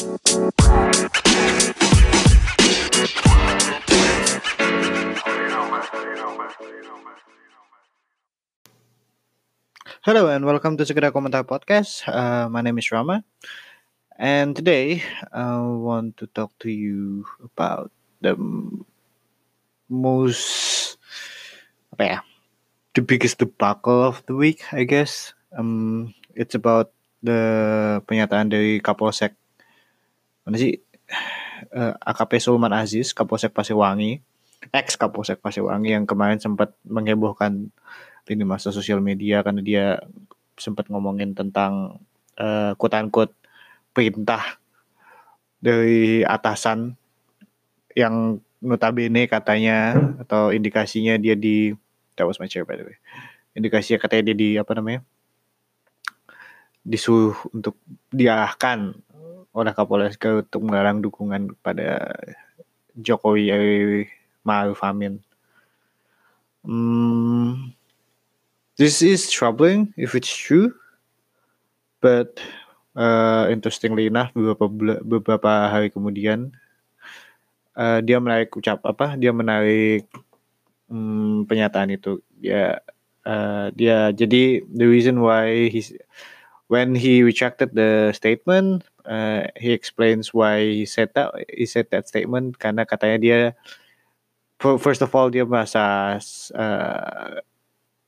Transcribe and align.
Hello 0.00 0.16
and 10.32 10.48
welcome 10.48 10.80
to 10.80 10.88
Segera 10.88 11.12
Komentar 11.12 11.44
Podcast. 11.44 12.08
Uh, 12.08 12.48
my 12.48 12.64
name 12.64 12.80
is 12.80 12.88
Rama, 12.88 13.20
and 14.16 14.56
today 14.56 15.04
I 15.36 15.60
want 15.60 16.16
to 16.24 16.32
talk 16.32 16.56
to 16.64 16.72
you 16.72 17.28
about 17.44 17.92
the 18.24 18.40
most 19.92 20.96
apa 21.92 22.04
ya, 22.08 22.18
the 22.96 23.04
biggest 23.04 23.36
debacle 23.36 24.00
of 24.00 24.24
the 24.24 24.32
week, 24.32 24.64
I 24.72 24.88
guess. 24.88 25.36
Um, 25.52 26.16
it's 26.32 26.56
about 26.56 26.96
the 27.20 28.00
pernyataan 28.08 28.48
dari 28.48 28.80
Kapolsek 28.80 29.36
mana 30.50 30.58
sih? 30.58 30.82
Eh, 31.70 31.94
AKP 31.94 32.42
Sulman 32.42 32.74
Aziz, 32.74 33.14
Kapolsek 33.14 33.54
Pasiwangi, 33.54 34.18
ex 34.74 34.98
Kapolsek 34.98 35.38
Pasiwangi 35.38 35.94
yang 35.94 36.10
kemarin 36.10 36.42
sempat 36.42 36.74
menghebohkan 36.82 37.70
lini 38.26 38.42
masa 38.42 38.74
sosial 38.74 38.98
media 38.98 39.46
karena 39.46 39.62
dia 39.62 39.84
sempat 40.58 40.90
ngomongin 40.90 41.38
tentang 41.38 42.02
eh 42.34 42.74
quote 42.74 42.98
unquote 42.98 43.34
perintah 43.94 44.58
dari 45.62 46.26
atasan 46.26 46.98
yang 47.94 48.42
notabene 48.58 49.30
katanya 49.30 49.94
atau 50.26 50.50
indikasinya 50.50 51.14
dia 51.14 51.38
di 51.38 51.70
that 52.18 52.26
was 52.26 52.42
my 52.42 52.50
chair 52.50 52.66
by 52.66 52.74
the 52.74 52.82
way. 52.82 52.98
Indikasinya 53.54 54.02
katanya 54.02 54.34
dia 54.34 54.36
di 54.36 54.50
apa 54.58 54.74
namanya 54.74 55.06
disuruh 56.82 57.36
untuk 57.54 57.76
diarahkan 58.10 58.98
oleh 59.68 60.12
Garut 60.16 60.46
untuk 60.48 60.62
menggalang 60.64 61.04
dukungan 61.04 61.52
pada 61.60 62.16
Jokowi 62.96 63.52
Ma'ruf 64.44 64.80
Amin. 64.80 65.20
Hmm, 66.60 67.72
this 68.76 69.00
is 69.00 69.28
troubling 69.32 69.92
if 69.96 70.12
it's 70.12 70.28
true, 70.28 70.76
but 72.04 72.36
uh, 72.96 73.48
interestingly 73.48 74.12
enough 74.12 74.28
beberapa 74.36 74.68
beberapa 75.00 75.72
hari 75.72 75.88
kemudian 75.88 76.52
uh, 77.80 78.04
dia 78.04 78.20
menarik 78.20 78.52
ucap 78.52 78.84
apa? 78.84 79.16
Dia 79.16 79.32
menarik 79.32 80.04
hmm, 80.92 81.48
pernyataan 81.48 81.96
itu. 81.96 82.20
Dia 82.36 82.84
uh, 83.24 83.72
dia 83.72 84.12
jadi 84.12 84.60
the 84.68 84.84
reason 84.84 85.24
why 85.24 85.72
he's 85.72 85.96
when 86.70 86.94
he 86.94 87.24
retracted 87.24 87.74
the 87.74 88.12
statement, 88.14 88.86
uh, 89.10 89.42
he 89.58 89.74
explains 89.74 90.30
why 90.30 90.62
he 90.62 90.86
said 90.86 91.10
that 91.18 91.34
he 91.50 91.66
said 91.66 91.90
that 91.90 92.06
statement 92.06 92.54
karena 92.56 92.86
katanya 92.86 93.18
dia 93.18 93.38
fir- 94.62 94.78
first 94.78 95.02
of 95.02 95.10
all 95.10 95.26
dia 95.26 95.42
merasa 95.42 96.16
uh, 96.54 97.42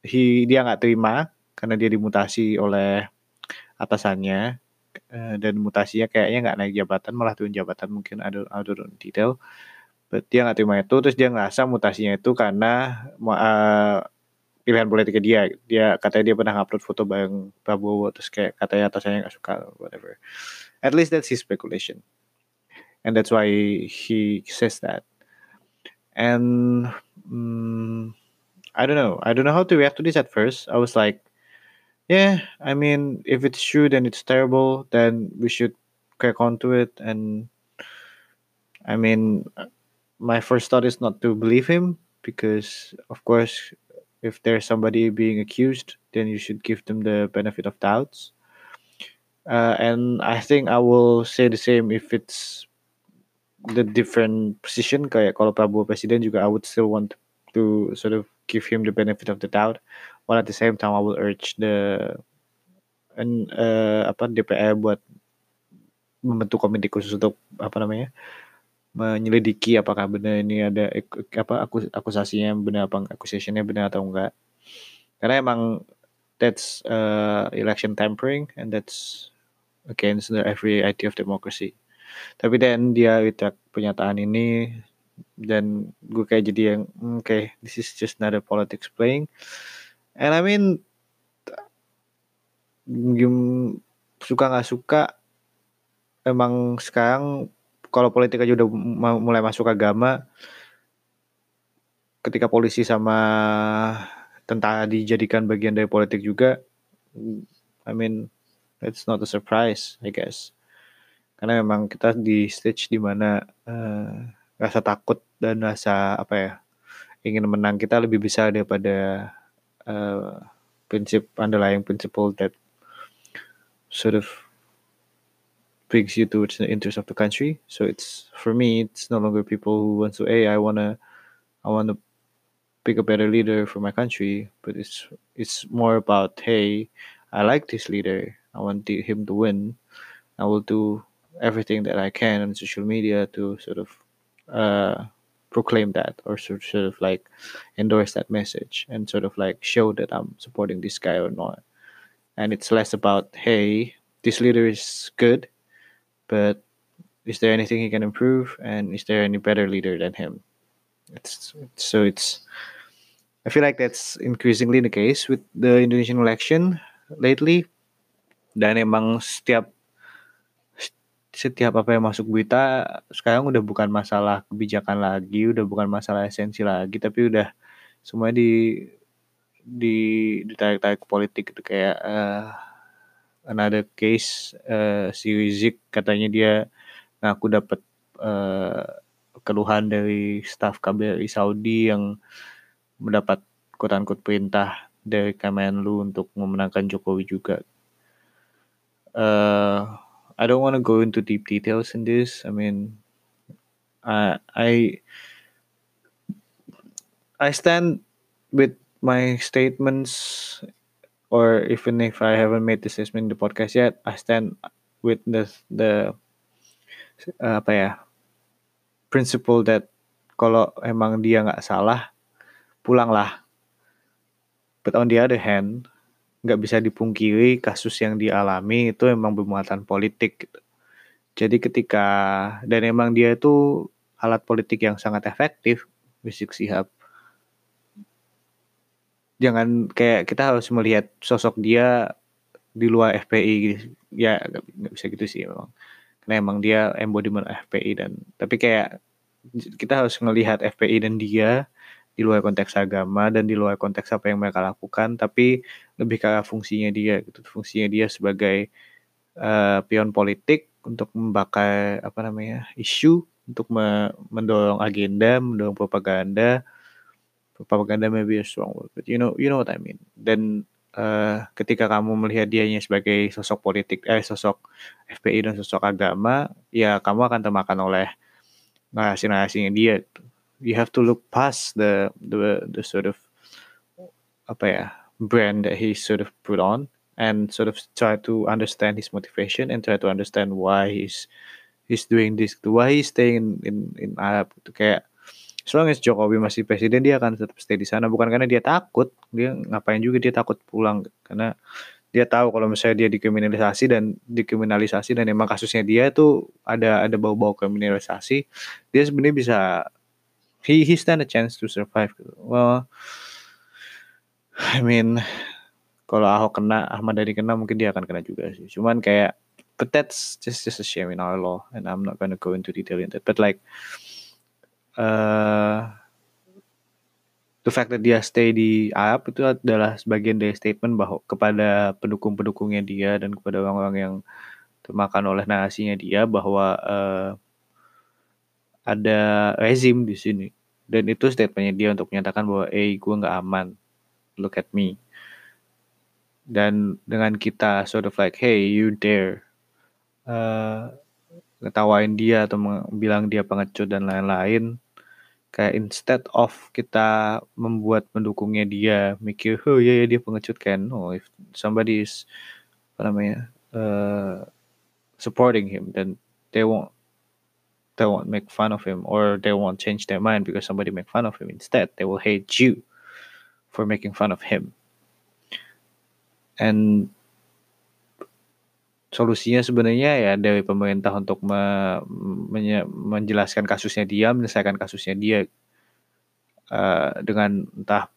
he 0.06 0.46
dia 0.46 0.62
nggak 0.62 0.86
terima 0.86 1.34
karena 1.58 1.74
dia 1.74 1.90
dimutasi 1.90 2.54
oleh 2.56 3.10
atasannya 3.76 4.62
uh, 5.10 5.34
dan 5.42 5.54
mutasinya 5.58 6.06
kayaknya 6.06 6.38
nggak 6.46 6.58
naik 6.62 6.74
jabatan 6.78 7.12
malah 7.18 7.34
turun 7.34 7.50
jabatan 7.50 7.90
mungkin 7.90 8.22
ada 8.22 8.46
ada 8.46 8.72
detail 9.02 9.42
but 10.06 10.22
dia 10.30 10.46
nggak 10.46 10.56
terima 10.62 10.78
itu 10.78 10.96
terus 11.02 11.16
dia 11.18 11.32
ngerasa 11.32 11.66
mutasinya 11.66 12.14
itu 12.14 12.30
karena 12.36 13.04
uh, 13.18 14.06
pilihan 14.62 14.86
politiknya 14.86 15.22
dia. 15.22 15.40
Dia 15.66 15.86
katanya 15.98 16.32
dia 16.32 16.36
pernah 16.38 16.56
upload 16.58 16.82
foto 16.82 17.02
bareng 17.02 17.50
Prabowo 17.66 18.10
terus 18.14 18.30
kayak 18.30 18.58
katanya 18.58 18.90
atasannya 18.90 19.18
nggak 19.26 19.34
suka 19.34 19.52
whatever. 19.78 20.18
At 20.82 20.94
least 20.94 21.10
that's 21.10 21.28
his 21.28 21.42
speculation. 21.42 22.02
And 23.02 23.18
that's 23.18 23.34
why 23.34 23.46
he 23.90 24.46
says 24.46 24.78
that. 24.86 25.02
And 26.14 26.86
mm, 27.26 28.14
I 28.74 28.86
don't 28.86 28.98
know. 28.98 29.18
I 29.22 29.34
don't 29.34 29.44
know 29.44 29.56
how 29.56 29.66
to 29.66 29.76
react 29.76 29.98
to 29.98 30.06
this 30.06 30.16
at 30.16 30.30
first. 30.30 30.68
I 30.70 30.78
was 30.78 30.94
like 30.94 31.22
yeah 32.10 32.42
I 32.60 32.74
mean 32.74 33.22
if 33.26 33.44
it's 33.44 33.62
true 33.62 33.88
then 33.88 34.06
it's 34.06 34.22
terrible. 34.22 34.86
Then 34.90 35.30
we 35.38 35.50
should 35.50 35.74
crack 36.18 36.38
onto 36.38 36.70
it. 36.70 36.94
And 37.02 37.50
I 38.86 38.94
mean 38.94 39.50
my 40.22 40.38
first 40.38 40.70
thought 40.70 40.86
is 40.86 41.02
not 41.02 41.18
to 41.26 41.34
believe 41.34 41.66
him 41.66 41.98
because 42.22 42.94
of 43.10 43.18
course 43.26 43.74
if 44.22 44.42
there's 44.42 44.64
somebody 44.64 45.10
being 45.10 45.40
accused 45.42 45.96
then 46.12 46.26
you 46.26 46.38
should 46.38 46.62
give 46.62 46.84
them 46.86 47.02
the 47.02 47.28
benefit 47.32 47.66
of 47.66 47.78
doubts. 47.80 48.32
Uh, 49.50 49.74
and 49.78 50.22
I 50.22 50.38
think 50.38 50.68
I 50.68 50.78
will 50.78 51.24
say 51.24 51.48
the 51.48 51.58
same 51.58 51.90
if 51.90 52.14
it's 52.14 52.66
the 53.74 53.82
different 53.82 54.62
position. 54.62 55.10
Kayak 55.10 55.34
kalau 55.34 55.50
Prabowo 55.50 55.82
presiden 55.82 56.22
juga 56.22 56.38
I 56.38 56.46
would 56.46 56.62
still 56.62 56.86
want 56.86 57.18
to 57.58 57.90
sort 57.98 58.14
of 58.14 58.30
give 58.46 58.66
him 58.66 58.86
the 58.86 58.94
benefit 58.94 59.28
of 59.28 59.42
the 59.42 59.50
doubt 59.50 59.82
while 60.26 60.38
at 60.38 60.46
the 60.46 60.54
same 60.54 60.76
time 60.78 60.94
I 60.94 61.02
will 61.02 61.18
urge 61.18 61.58
the 61.58 62.14
and 63.16 63.50
uh, 63.52 64.08
apa 64.08 64.30
DPR 64.30 64.78
buat 64.78 65.02
membentuk 66.22 66.62
komite 66.62 66.86
khusus 66.88 67.18
untuk 67.18 67.36
apa 67.58 67.76
namanya 67.82 68.08
menyelidiki 68.92 69.80
apakah 69.80 70.04
benar 70.08 70.44
ini 70.44 70.68
ada 70.68 70.92
apa 71.36 71.64
akus, 71.64 71.88
akusasinya 71.88 72.52
benar 72.60 72.88
apa 72.88 73.08
accusationnya 73.08 73.64
benar 73.64 73.88
atau 73.88 74.04
enggak 74.04 74.36
karena 75.22 75.40
emang 75.40 75.80
that's 76.42 76.82
uh, 76.90 77.46
election 77.54 77.94
tampering 77.94 78.50
and 78.58 78.74
that's 78.74 79.30
against 79.86 80.34
the 80.34 80.42
every 80.42 80.82
idea 80.82 81.06
of 81.06 81.14
democracy. 81.14 81.78
Tapi 82.36 82.58
dan 82.58 82.90
dia 82.90 83.22
retract 83.22 83.56
pernyataan 83.70 84.18
ini 84.18 84.74
dan 85.38 85.94
gue 86.02 86.26
kayak 86.26 86.50
jadi 86.50 86.62
yang 86.74 86.82
"Hmm, 86.98 87.22
oke 87.22 87.54
this 87.62 87.78
is 87.78 87.94
just 87.94 88.18
another 88.18 88.42
politics 88.42 88.90
playing. 88.90 89.30
And 90.18 90.34
I 90.34 90.42
mean 90.42 90.82
suka 94.18 94.44
nggak 94.50 94.66
suka 94.66 95.02
emang 96.26 96.82
sekarang 96.82 97.46
kalau 97.92 98.08
politik 98.08 98.40
aja 98.40 98.56
udah 98.56 98.68
mulai 99.20 99.44
masuk 99.44 99.68
agama 99.68 100.24
ketika 102.24 102.48
polisi 102.48 102.82
sama 102.82 103.18
tentara 104.48 104.88
dijadikan 104.88 105.44
bagian 105.44 105.76
dari 105.76 105.86
politik 105.86 106.24
juga 106.24 106.58
I 107.84 107.92
mean 107.92 108.32
it's 108.80 109.04
not 109.04 109.20
a 109.20 109.28
surprise 109.28 110.00
I 110.00 110.08
guess. 110.08 110.56
Karena 111.36 111.58
memang 111.58 111.90
kita 111.90 112.14
di 112.14 112.46
stage 112.46 112.86
di 112.86 113.02
mana 113.02 113.42
eh, 113.66 114.14
rasa 114.56 114.78
takut 114.78 115.18
dan 115.42 115.58
rasa 115.60 116.14
apa 116.14 116.34
ya 116.38 116.52
ingin 117.26 117.46
menang 117.50 117.78
kita 117.78 117.98
lebih 117.98 118.22
besar 118.22 118.54
daripada 118.54 119.28
eh, 119.84 120.32
prinsip 120.86 121.26
underlying 121.34 121.82
principle 121.82 122.30
that 122.38 122.54
sort 123.90 124.14
of 124.14 124.30
brings 125.92 126.16
you 126.16 126.24
towards 126.24 126.56
the 126.56 126.66
interest 126.66 126.96
of 126.96 127.04
the 127.04 127.12
country. 127.12 127.60
So 127.68 127.84
it's 127.84 128.32
for 128.34 128.54
me, 128.54 128.80
it's 128.88 129.10
no 129.10 129.18
longer 129.18 129.44
people 129.44 129.76
who 129.76 129.96
want 130.00 130.14
to, 130.14 130.24
hey, 130.24 130.48
I 130.48 130.56
wanna, 130.56 130.98
I 131.64 131.68
wanna 131.68 131.98
pick 132.84 132.96
a 132.96 133.02
better 133.02 133.28
leader 133.28 133.66
for 133.66 133.78
my 133.78 133.92
country, 133.92 134.48
but 134.62 134.74
it's 134.74 135.06
it's 135.36 135.68
more 135.68 135.96
about, 135.96 136.40
hey, 136.40 136.88
I 137.30 137.42
like 137.42 137.68
this 137.68 137.92
leader. 137.92 138.34
I 138.54 138.60
want 138.60 138.88
him 138.88 139.26
to 139.26 139.34
win. 139.34 139.76
I 140.38 140.44
will 140.44 140.64
do 140.64 141.04
everything 141.40 141.82
that 141.84 141.98
I 141.98 142.08
can 142.08 142.40
on 142.40 142.54
social 142.54 142.84
media 142.84 143.26
to 143.36 143.58
sort 143.60 143.76
of 143.76 143.88
uh, 144.48 145.04
proclaim 145.50 145.92
that 145.92 146.20
or 146.24 146.38
sort 146.38 146.64
sort 146.64 146.88
of 146.88 146.96
like 147.00 147.28
endorse 147.76 148.14
that 148.14 148.30
message 148.30 148.86
and 148.88 149.08
sort 149.08 149.24
of 149.24 149.36
like 149.36 149.60
show 149.60 149.92
that 149.92 150.08
I'm 150.12 150.34
supporting 150.38 150.80
this 150.80 150.98
guy 150.98 151.20
or 151.20 151.30
not. 151.30 151.60
And 152.36 152.52
it's 152.52 152.72
less 152.72 152.94
about, 152.94 153.28
hey, 153.36 153.94
this 154.22 154.40
leader 154.40 154.66
is 154.66 155.10
good, 155.16 155.48
but 156.32 156.64
is 157.28 157.44
there 157.44 157.52
anything 157.52 157.84
he 157.84 157.92
can 157.92 158.00
improve? 158.00 158.56
And 158.64 158.96
is 158.96 159.04
there 159.04 159.20
any 159.20 159.36
better 159.36 159.68
leader 159.68 160.00
than 160.00 160.16
him? 160.16 160.40
It's, 161.12 161.52
so 161.76 162.08
it's 162.08 162.40
i 163.44 163.50
feel 163.50 163.60
like 163.60 163.76
that's 163.76 164.16
increasingly 164.16 164.80
the 164.80 164.88
case 164.88 165.28
with 165.28 165.44
the 165.52 165.84
indonesian 165.84 166.16
election 166.16 166.80
lately. 167.20 167.68
Dan 168.56 168.80
emang 168.80 169.20
setiap 169.20 169.68
setiap 171.32 171.72
apa 171.76 171.96
yang 171.96 172.04
masuk 172.04 172.28
berita 172.28 172.84
sekarang 173.08 173.48
udah 173.48 173.64
bukan 173.64 173.88
masalah 173.88 174.44
kebijakan 174.52 175.00
lagi 175.00 175.48
udah 175.48 175.64
bukan 175.64 175.88
masalah 175.88 176.28
esensi 176.28 176.60
lagi 176.60 177.00
tapi 177.00 177.32
udah 177.32 177.48
semuanya 178.04 178.36
di 178.36 178.84
di 179.64 179.96
ditarik-tarik 180.44 181.08
politik 181.08 181.56
gitu 181.56 181.64
kayak 181.64 181.96
eh, 182.04 182.44
another 183.46 183.86
case 183.94 184.54
eh, 184.66 185.10
si 185.14 185.34
Rizik 185.34 185.82
katanya 185.90 186.28
dia 186.30 186.52
ngaku 187.22 187.46
dapat 187.50 187.80
eh, 188.22 188.86
keluhan 189.42 189.90
dari 189.90 190.44
staf 190.46 190.78
KBRI 190.78 191.26
Saudi 191.26 191.90
yang 191.90 192.18
mendapat 193.02 193.42
quote 193.74 194.22
perintah 194.22 194.90
dari 195.02 195.34
Kemenlu 195.34 196.06
untuk 196.06 196.30
memenangkan 196.38 196.86
Jokowi 196.86 197.26
juga. 197.26 197.58
Eh 199.12 199.82
I 200.38 200.46
don't 200.46 200.62
want 200.62 200.74
to 200.74 200.80
go 200.80 201.00
into 201.00 201.20
deep 201.22 201.46
details 201.46 201.94
in 201.94 202.04
this. 202.04 202.42
I 202.44 202.50
mean, 202.50 202.98
uh, 204.04 204.38
I 204.58 204.98
I 207.38 207.50
stand 207.54 208.00
with 208.50 208.74
my 209.02 209.36
statements, 209.36 210.62
or 211.32 211.64
even 211.72 212.04
if 212.04 212.20
I 212.20 212.36
haven't 212.36 212.68
made 212.68 212.84
the 212.84 212.92
statement 212.92 213.24
in 213.24 213.32
the 213.32 213.40
podcast 213.40 213.72
yet, 213.72 214.04
I 214.04 214.20
stand 214.20 214.60
with 215.00 215.24
the 215.24 215.48
the 215.72 216.12
uh, 217.40 217.56
apa 217.64 217.72
ya 217.72 217.90
principle 219.08 219.64
that 219.64 219.88
kalau 220.36 220.76
emang 220.84 221.24
dia 221.24 221.40
nggak 221.40 221.64
salah, 221.64 222.12
pulanglah. 222.84 223.40
But 224.84 224.92
on 224.92 225.08
the 225.08 225.24
other 225.24 225.40
hand, 225.40 225.88
nggak 226.44 226.60
bisa 226.60 226.76
dipungkiri 226.84 227.64
kasus 227.64 227.96
yang 228.02 228.20
dialami 228.20 228.92
itu 228.92 229.08
emang 229.08 229.32
bermuatan 229.32 229.88
politik. 229.88 230.52
Jadi 231.32 231.56
ketika 231.62 232.04
dan 232.68 232.84
emang 232.84 233.16
dia 233.16 233.32
itu 233.32 233.86
alat 234.20 234.44
politik 234.44 234.84
yang 234.84 235.00
sangat 235.00 235.24
efektif, 235.24 235.88
Rizik 236.20 236.52
Sihab. 236.52 236.92
Jangan 239.42 239.68
kayak 239.90 240.30
kita 240.30 240.42
harus 240.54 240.66
melihat 240.70 241.10
sosok 241.18 241.58
dia 241.58 242.14
di 242.72 242.86
luar 242.88 243.18
FPI 243.26 243.54
gitu. 243.66 243.86
Ya 244.14 244.38
nggak 244.40 244.92
bisa 244.94 245.06
gitu 245.12 245.24
sih 245.28 245.40
emang. 245.48 245.68
Karena 246.22 246.34
emang 246.42 246.58
dia 246.64 246.94
embodiment 247.02 247.46
FPI 247.66 247.92
dan 247.98 248.10
tapi 248.38 248.56
kayak 248.62 249.02
kita 249.80 250.06
harus 250.06 250.14
melihat 250.22 250.62
FPI 250.62 250.96
dan 251.02 251.18
dia 251.18 251.66
di 252.12 252.22
luar 252.22 252.44
konteks 252.44 252.76
agama 252.76 253.32
dan 253.32 253.48
di 253.48 253.56
luar 253.56 253.80
konteks 253.80 254.12
apa 254.12 254.28
yang 254.30 254.38
mereka 254.38 254.60
lakukan 254.60 255.16
tapi 255.16 255.64
lebih 255.96 256.20
ke 256.20 256.28
fungsinya 256.44 256.92
dia 256.92 257.24
gitu 257.24 257.40
fungsinya 257.42 257.88
dia 257.88 258.06
sebagai 258.12 258.68
uh, 259.40 259.80
pion 259.88 260.12
politik 260.12 260.68
untuk 260.84 261.08
membakar 261.16 262.04
apa 262.04 262.20
namanya 262.28 262.68
isu 262.76 263.24
untuk 263.48 263.66
me 263.72 264.12
mendorong 264.28 264.84
agenda 264.84 265.40
mendorong 265.40 265.74
propaganda 265.74 266.62
propaganda 267.66 268.10
maybe 268.12 268.38
a 268.38 268.46
strong 268.46 268.72
word 268.74 268.90
but 268.94 269.06
you 269.06 269.16
know 269.16 269.32
you 269.38 269.48
know 269.48 269.60
what 269.60 269.70
I 269.70 269.78
mean. 269.78 269.98
Dan 270.12 270.68
uh, 270.94 271.46
ketika 271.56 271.88
kamu 271.88 272.14
melihat 272.28 272.46
dianya 272.50 272.82
sebagai 272.82 273.30
sosok 273.32 273.58
politik 273.62 274.04
eh 274.06 274.22
sosok 274.22 274.60
FPI 275.08 275.50
dan 275.50 275.54
sosok 275.58 275.82
agama 275.82 276.50
ya 276.74 276.98
kamu 276.98 277.28
akan 277.30 277.40
termakan 277.40 277.78
oleh 277.82 278.08
narasi-narasinya 278.92 279.72
dia. 279.72 280.02
Gitu 280.02 280.32
you 280.62 280.74
have 280.74 280.92
to 280.94 281.02
look 281.02 281.28
past 281.30 281.74
the 281.74 282.10
the 282.22 282.62
the 282.70 282.82
sort 282.86 283.04
of 283.04 283.18
apa 284.46 284.64
ya 284.64 284.84
brand 285.18 285.66
that 285.66 285.76
he 285.76 285.92
sort 285.92 286.22
of 286.22 286.30
put 286.46 286.62
on 286.62 286.86
and 287.18 287.52
sort 287.52 287.66
of 287.66 287.76
try 287.98 288.16
to 288.16 288.46
understand 288.46 288.96
his 288.96 289.12
motivation 289.12 289.70
and 289.70 289.84
try 289.84 289.98
to 289.98 290.08
understand 290.08 290.54
why 290.54 290.88
he's 290.88 291.26
he's 291.90 292.06
doing 292.06 292.38
this 292.38 292.56
why 292.62 292.94
he's 292.94 293.10
staying 293.10 293.36
in 293.36 293.46
in, 293.66 293.76
in 293.98 294.10
Arab 294.16 294.54
itu 294.62 294.70
kayak 294.70 295.02
as 295.62 295.98
Jokowi 296.02 296.42
masih 296.42 296.66
presiden 296.66 297.06
dia 297.06 297.22
akan 297.22 297.38
tetap 297.38 297.56
stay 297.58 297.78
di 297.78 297.86
sana. 297.86 298.10
Bukan 298.10 298.28
karena 298.28 298.46
dia 298.50 298.58
takut 298.58 299.14
dia 299.30 299.54
ngapain 299.54 300.02
juga 300.02 300.18
dia 300.18 300.34
takut 300.34 300.58
pulang. 300.66 301.06
Karena 301.22 301.54
dia 302.12 302.28
tahu 302.28 302.52
kalau 302.52 302.68
misalnya 302.68 303.06
dia 303.06 303.08
dikriminalisasi 303.08 303.88
dan 303.88 304.20
dikriminalisasi 304.28 305.16
dan 305.16 305.32
emang 305.32 305.48
kasusnya 305.48 305.80
dia 305.80 306.12
itu 306.12 306.44
ada 306.60 307.08
ada 307.08 307.16
bau-bau 307.16 307.56
kriminalisasi 307.56 308.44
dia 308.92 309.02
sebenarnya 309.02 309.32
bisa 309.32 309.58
he 310.60 310.84
he 310.84 310.92
stand 310.92 311.24
a 311.24 311.28
chance 311.28 311.56
to 311.56 311.72
survive. 311.72 312.12
Well 312.36 312.84
I 314.60 314.84
mean 314.84 315.24
kalau 316.04 316.28
Ahok 316.28 316.60
kena 316.60 316.84
Ahmad 316.92 317.16
Dhani 317.16 317.32
kena 317.32 317.56
mungkin 317.56 317.80
dia 317.80 317.88
akan 317.96 318.04
kena 318.04 318.20
juga 318.20 318.52
sih. 318.52 318.68
Cuman 318.68 319.00
kayak 319.00 319.32
but 319.80 319.88
that's 319.88 320.36
just 320.36 320.68
just 320.68 320.84
a 320.84 320.86
shame 320.86 321.08
in 321.08 321.16
our 321.16 321.40
law 321.40 321.64
and 321.72 321.88
I'm 321.88 322.04
not 322.04 322.20
gonna 322.20 322.36
go 322.36 322.52
into 322.52 322.76
detail 322.76 323.00
in 323.00 323.08
that 323.16 323.24
but 323.24 323.40
like 323.40 323.56
uh, 324.98 325.92
the 327.62 327.70
fact 327.70 327.94
that 327.94 328.02
dia 328.02 328.18
stay 328.20 328.50
di 328.50 328.90
Arab 328.92 329.30
itu 329.30 329.46
adalah 329.46 329.94
sebagian 329.94 330.38
dari 330.38 330.54
statement 330.54 330.98
bahwa 330.98 331.22
kepada 331.30 331.94
pendukung-pendukungnya 332.02 332.82
dia 332.82 333.10
dan 333.22 333.34
kepada 333.34 333.62
orang-orang 333.62 333.96
yang 333.96 334.14
termakan 334.82 335.30
oleh 335.30 335.46
narasinya 335.46 335.94
dia 335.94 336.26
bahwa 336.26 336.74
uh, 336.82 337.30
ada 338.82 339.54
rezim 339.62 340.02
di 340.02 340.18
sini. 340.18 340.48
Dan 340.90 341.06
itu 341.06 341.30
statementnya 341.30 341.72
dia 341.72 341.88
untuk 341.94 342.10
menyatakan 342.10 342.44
bahwa 342.44 342.66
eh 342.74 342.98
gue 342.98 343.14
nggak 343.14 343.36
aman. 343.38 343.78
Look 344.34 344.58
at 344.58 344.66
me. 344.74 344.98
Dan 346.42 346.98
dengan 347.06 347.38
kita 347.38 347.86
sort 347.86 348.04
of 348.10 348.18
like 348.18 348.34
hey 348.42 348.66
you 348.66 348.90
dare. 348.90 349.46
Uh, 350.26 350.90
ngetawain 351.62 352.18
dia 352.18 352.44
atau 352.50 352.58
bilang 352.90 353.30
dia 353.30 353.46
pengecut 353.46 353.86
dan 353.86 354.04
lain-lain 354.04 354.76
kayak 355.52 355.78
instead 355.78 356.22
of 356.34 356.52
kita 356.74 357.38
membuat 357.54 358.08
pendukungnya 358.10 358.66
dia 358.66 358.98
mikir 359.22 359.60
oh 359.68 359.78
ya, 359.78 360.02
ya 360.02 360.04
dia 360.10 360.20
pengecut 360.20 360.58
kan 360.58 360.90
no 360.90 361.14
if 361.14 361.28
somebody 361.54 362.02
is 362.02 362.26
apa 362.96 363.08
namanya 363.08 363.38
uh, 363.72 364.42
supporting 365.20 365.70
him 365.70 365.92
then 365.94 366.18
they 366.50 366.66
won't 366.66 366.90
they 367.96 368.06
won't 368.06 368.28
make 368.28 368.50
fun 368.50 368.72
of 368.72 368.84
him 368.84 369.02
or 369.04 369.38
they 369.42 369.52
won't 369.52 369.78
change 369.78 370.06
their 370.06 370.20
mind 370.20 370.44
because 370.44 370.64
somebody 370.64 370.90
make 370.90 371.08
fun 371.08 371.26
of 371.26 371.36
him. 371.36 371.50
Instead, 371.50 371.90
they 371.96 372.04
will 372.04 372.18
hate 372.18 372.58
you 372.58 372.82
for 373.70 373.86
making 373.86 374.12
fun 374.12 374.32
of 374.32 374.42
him. 374.42 374.72
And 376.58 377.10
solusinya 379.12 379.60
sebenarnya 379.60 380.12
ya 380.16 380.32
dari 380.40 380.64
pemerintah 380.64 381.12
untuk 381.12 381.44
me, 381.44 382.00
menye, 382.48 382.88
menjelaskan 382.88 383.68
kasusnya 383.68 384.08
dia, 384.08 384.32
menyelesaikan 384.32 384.80
kasusnya 384.80 385.12
dia 385.12 385.38
uh, 386.72 387.12
dengan 387.20 387.68
entah 387.76 388.08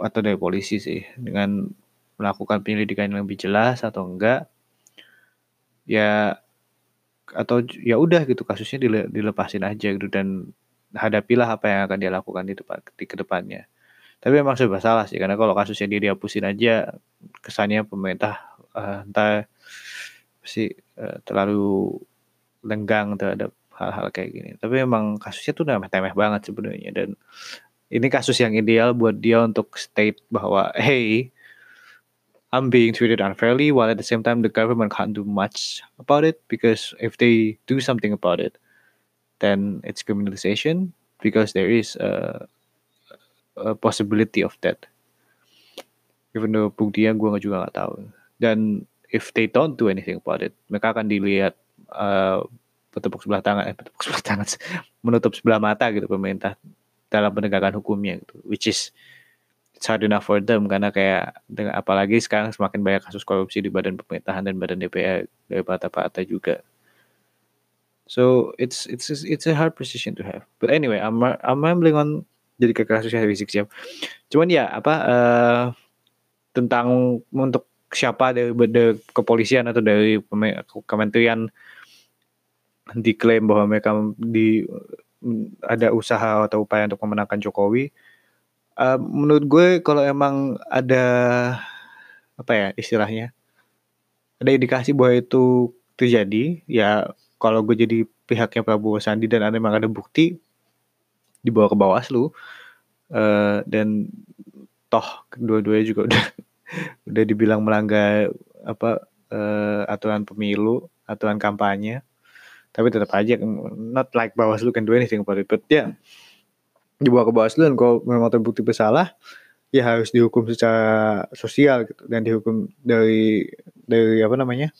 atau 0.00 0.20
dari 0.24 0.34
polisi 0.34 0.82
sih 0.82 1.06
dengan 1.14 1.70
melakukan 2.18 2.60
penyelidikan 2.66 3.08
yang 3.14 3.22
lebih 3.22 3.38
jelas 3.38 3.86
atau 3.86 4.04
enggak 4.04 4.50
ya 5.86 6.36
atau 7.30 7.62
ya 7.78 7.94
udah 7.94 8.26
gitu 8.26 8.42
kasusnya 8.42 8.82
dile, 8.82 9.00
dilepasin 9.06 9.62
aja 9.62 9.94
gitu 9.94 10.10
dan 10.10 10.50
hadapilah 10.90 11.54
apa 11.54 11.70
yang 11.70 11.80
akan 11.86 11.98
dia 12.02 12.10
lakukan 12.10 12.42
di 12.50 12.58
depan 12.58 12.82
di 12.98 13.04
ke 13.06 13.14
depannya. 13.14 13.70
Tapi 14.20 14.34
memang 14.36 14.58
serba 14.58 14.82
salah 14.82 15.06
sih 15.06 15.16
karena 15.22 15.38
kalau 15.38 15.54
kasusnya 15.54 15.86
dia 15.86 16.10
dihapusin 16.10 16.44
aja 16.44 16.98
kesannya 17.40 17.86
pemerintah 17.86 18.58
uh, 18.74 19.06
entah 19.06 19.46
sih 20.50 20.70
uh, 20.98 21.22
terlalu 21.22 21.94
lenggang 22.66 23.14
terhadap 23.14 23.54
hal-hal 23.78 24.12
kayak 24.12 24.30
gini. 24.34 24.50
Tapi 24.60 24.84
memang 24.84 25.16
kasusnya 25.16 25.56
tuh 25.56 25.64
udah 25.64 25.80
temeh 25.88 26.12
banget 26.12 26.50
sebenarnya. 26.50 26.90
Dan 26.92 27.08
ini 27.88 28.06
kasus 28.12 28.36
yang 28.38 28.52
ideal 28.52 28.92
buat 28.92 29.18
dia 29.18 29.40
untuk 29.46 29.78
state 29.78 30.20
bahwa 30.28 30.70
hey 30.76 31.32
I'm 32.50 32.66
being 32.66 32.90
treated 32.90 33.22
unfairly 33.22 33.70
while 33.70 33.86
at 33.86 33.98
the 33.98 34.06
same 34.06 34.26
time 34.26 34.42
the 34.42 34.50
government 34.50 34.90
can't 34.90 35.14
do 35.14 35.22
much 35.22 35.82
about 36.02 36.26
it 36.26 36.42
because 36.50 36.94
if 36.98 37.14
they 37.18 37.58
do 37.70 37.78
something 37.78 38.10
about 38.10 38.42
it 38.42 38.58
then 39.38 39.80
it's 39.86 40.02
criminalization 40.02 40.90
because 41.22 41.52
there 41.52 41.70
is 41.70 41.96
a, 41.96 42.46
a 43.56 43.74
possibility 43.74 44.42
of 44.42 44.56
that. 44.60 44.86
Even 46.34 46.54
though 46.54 46.70
buktinya 46.70 47.14
gue 47.16 47.42
juga 47.42 47.66
nggak 47.66 47.74
tahu. 47.74 47.94
Dan 48.38 48.86
if 49.10 49.34
they 49.34 49.46
don't 49.46 49.74
do 49.76 49.90
anything 49.90 50.18
about 50.18 50.42
it 50.42 50.54
mereka 50.70 50.94
akan 50.94 51.06
dilihat 51.10 51.54
uh, 51.94 52.42
sebelah 52.90 53.42
tangan 53.42 53.70
eh 53.70 53.74
bertepuk 53.74 54.02
sebelah 54.02 54.24
tangan 54.24 54.46
menutup 55.06 55.32
sebelah 55.34 55.62
mata 55.62 55.90
gitu 55.94 56.10
pemerintah 56.10 56.58
dalam 57.10 57.30
penegakan 57.34 57.78
hukumnya 57.78 58.18
gitu 58.18 58.38
which 58.46 58.66
is 58.66 58.94
it's 59.80 59.88
hard 59.88 60.04
enough 60.04 60.28
for 60.28 60.44
them 60.44 60.68
karena 60.68 60.92
kayak 60.92 61.40
dengan 61.48 61.72
apalagi 61.72 62.20
sekarang 62.20 62.52
semakin 62.52 62.84
banyak 62.84 63.00
kasus 63.00 63.24
korupsi 63.24 63.64
di 63.64 63.72
badan 63.72 63.96
pemerintahan 63.96 64.44
dan 64.44 64.60
badan 64.60 64.76
DPR 64.76 65.24
dari 65.48 65.64
partai-partai 65.64 66.28
juga. 66.28 66.60
So 68.04 68.52
it's 68.60 68.84
it's 68.92 69.08
it's 69.24 69.48
a 69.48 69.56
hard 69.56 69.72
position 69.72 70.12
to 70.20 70.22
have. 70.26 70.44
But 70.60 70.68
anyway, 70.68 71.00
I'm 71.00 71.24
I'm 71.24 71.64
rambling 71.64 71.96
on 71.96 72.28
jadi 72.60 72.76
ke 72.76 72.84
kasusnya 72.84 73.24
Rizik 73.24 73.48
Sihab. 73.48 73.72
Cuman 74.28 74.52
ya 74.52 74.68
apa 74.68 74.94
uh, 75.00 75.62
tentang 76.52 77.16
untuk 77.32 77.69
siapa 77.90 78.30
dari, 78.30 78.54
dari 78.70 78.98
kepolisian 79.10 79.66
atau 79.66 79.82
dari 79.82 80.18
kementerian 80.86 81.50
diklaim 82.94 83.46
bahwa 83.46 83.70
mereka 83.70 83.94
di 84.18 84.66
ada 85.66 85.92
usaha 85.92 86.46
atau 86.48 86.64
upaya 86.64 86.88
untuk 86.88 87.02
memenangkan 87.04 87.38
Jokowi. 87.38 87.92
Uh, 88.80 88.96
menurut 88.96 89.44
gue 89.44 89.66
kalau 89.84 90.00
emang 90.00 90.56
ada 90.72 91.04
apa 92.40 92.52
ya 92.56 92.68
istilahnya 92.80 93.36
ada 94.40 94.56
indikasi 94.56 94.96
bahwa 94.96 95.20
itu 95.20 95.68
terjadi 96.00 96.64
ya 96.64 97.12
kalau 97.36 97.60
gue 97.60 97.76
jadi 97.76 98.08
pihaknya 98.24 98.64
Prabowo 98.64 98.96
Sandi 98.96 99.28
dan 99.28 99.44
ada 99.44 99.52
memang 99.52 99.76
ada 99.76 99.84
bukti 99.90 100.40
dibawa 101.44 101.68
ke 101.68 101.76
Bawaslu. 101.76 102.32
Uh, 103.10 103.66
dan 103.66 104.06
toh 104.86 105.26
kedua-duanya 105.34 105.82
juga 105.82 106.00
udah 106.06 106.24
udah 107.08 107.24
dibilang 107.26 107.60
melanggar 107.62 108.30
apa 108.62 109.04
uh, 109.32 109.82
aturan 109.88 110.26
pemilu 110.26 110.86
aturan 111.06 111.40
kampanye. 111.40 112.02
Tapi 112.70 112.86
tetap 112.94 113.10
aja 113.16 113.34
not 113.74 114.14
like 114.14 114.38
Bawaslu 114.38 114.70
can 114.70 114.86
do 114.86 114.94
anything 114.94 115.26
about 115.26 115.42
it. 115.42 115.50
But 115.50 115.66
ya 115.66 115.74
yeah, 115.74 115.86
dibawa 117.00 117.26
ke 117.26 117.32
Bawaslu 117.32 117.66
dan 117.66 117.74
kalau 117.74 118.04
memang 118.04 118.30
terbukti 118.30 118.60
bersalah 118.60 119.16
ya 119.70 119.86
harus 119.86 120.10
dihukum 120.10 120.44
secara 120.50 121.24
sosial 121.32 121.86
gitu 121.86 122.02
dan 122.10 122.26
dihukum 122.26 122.66
dari 122.82 123.46
dari 123.86 124.18
apa 124.20 124.34
namanya 124.34 124.74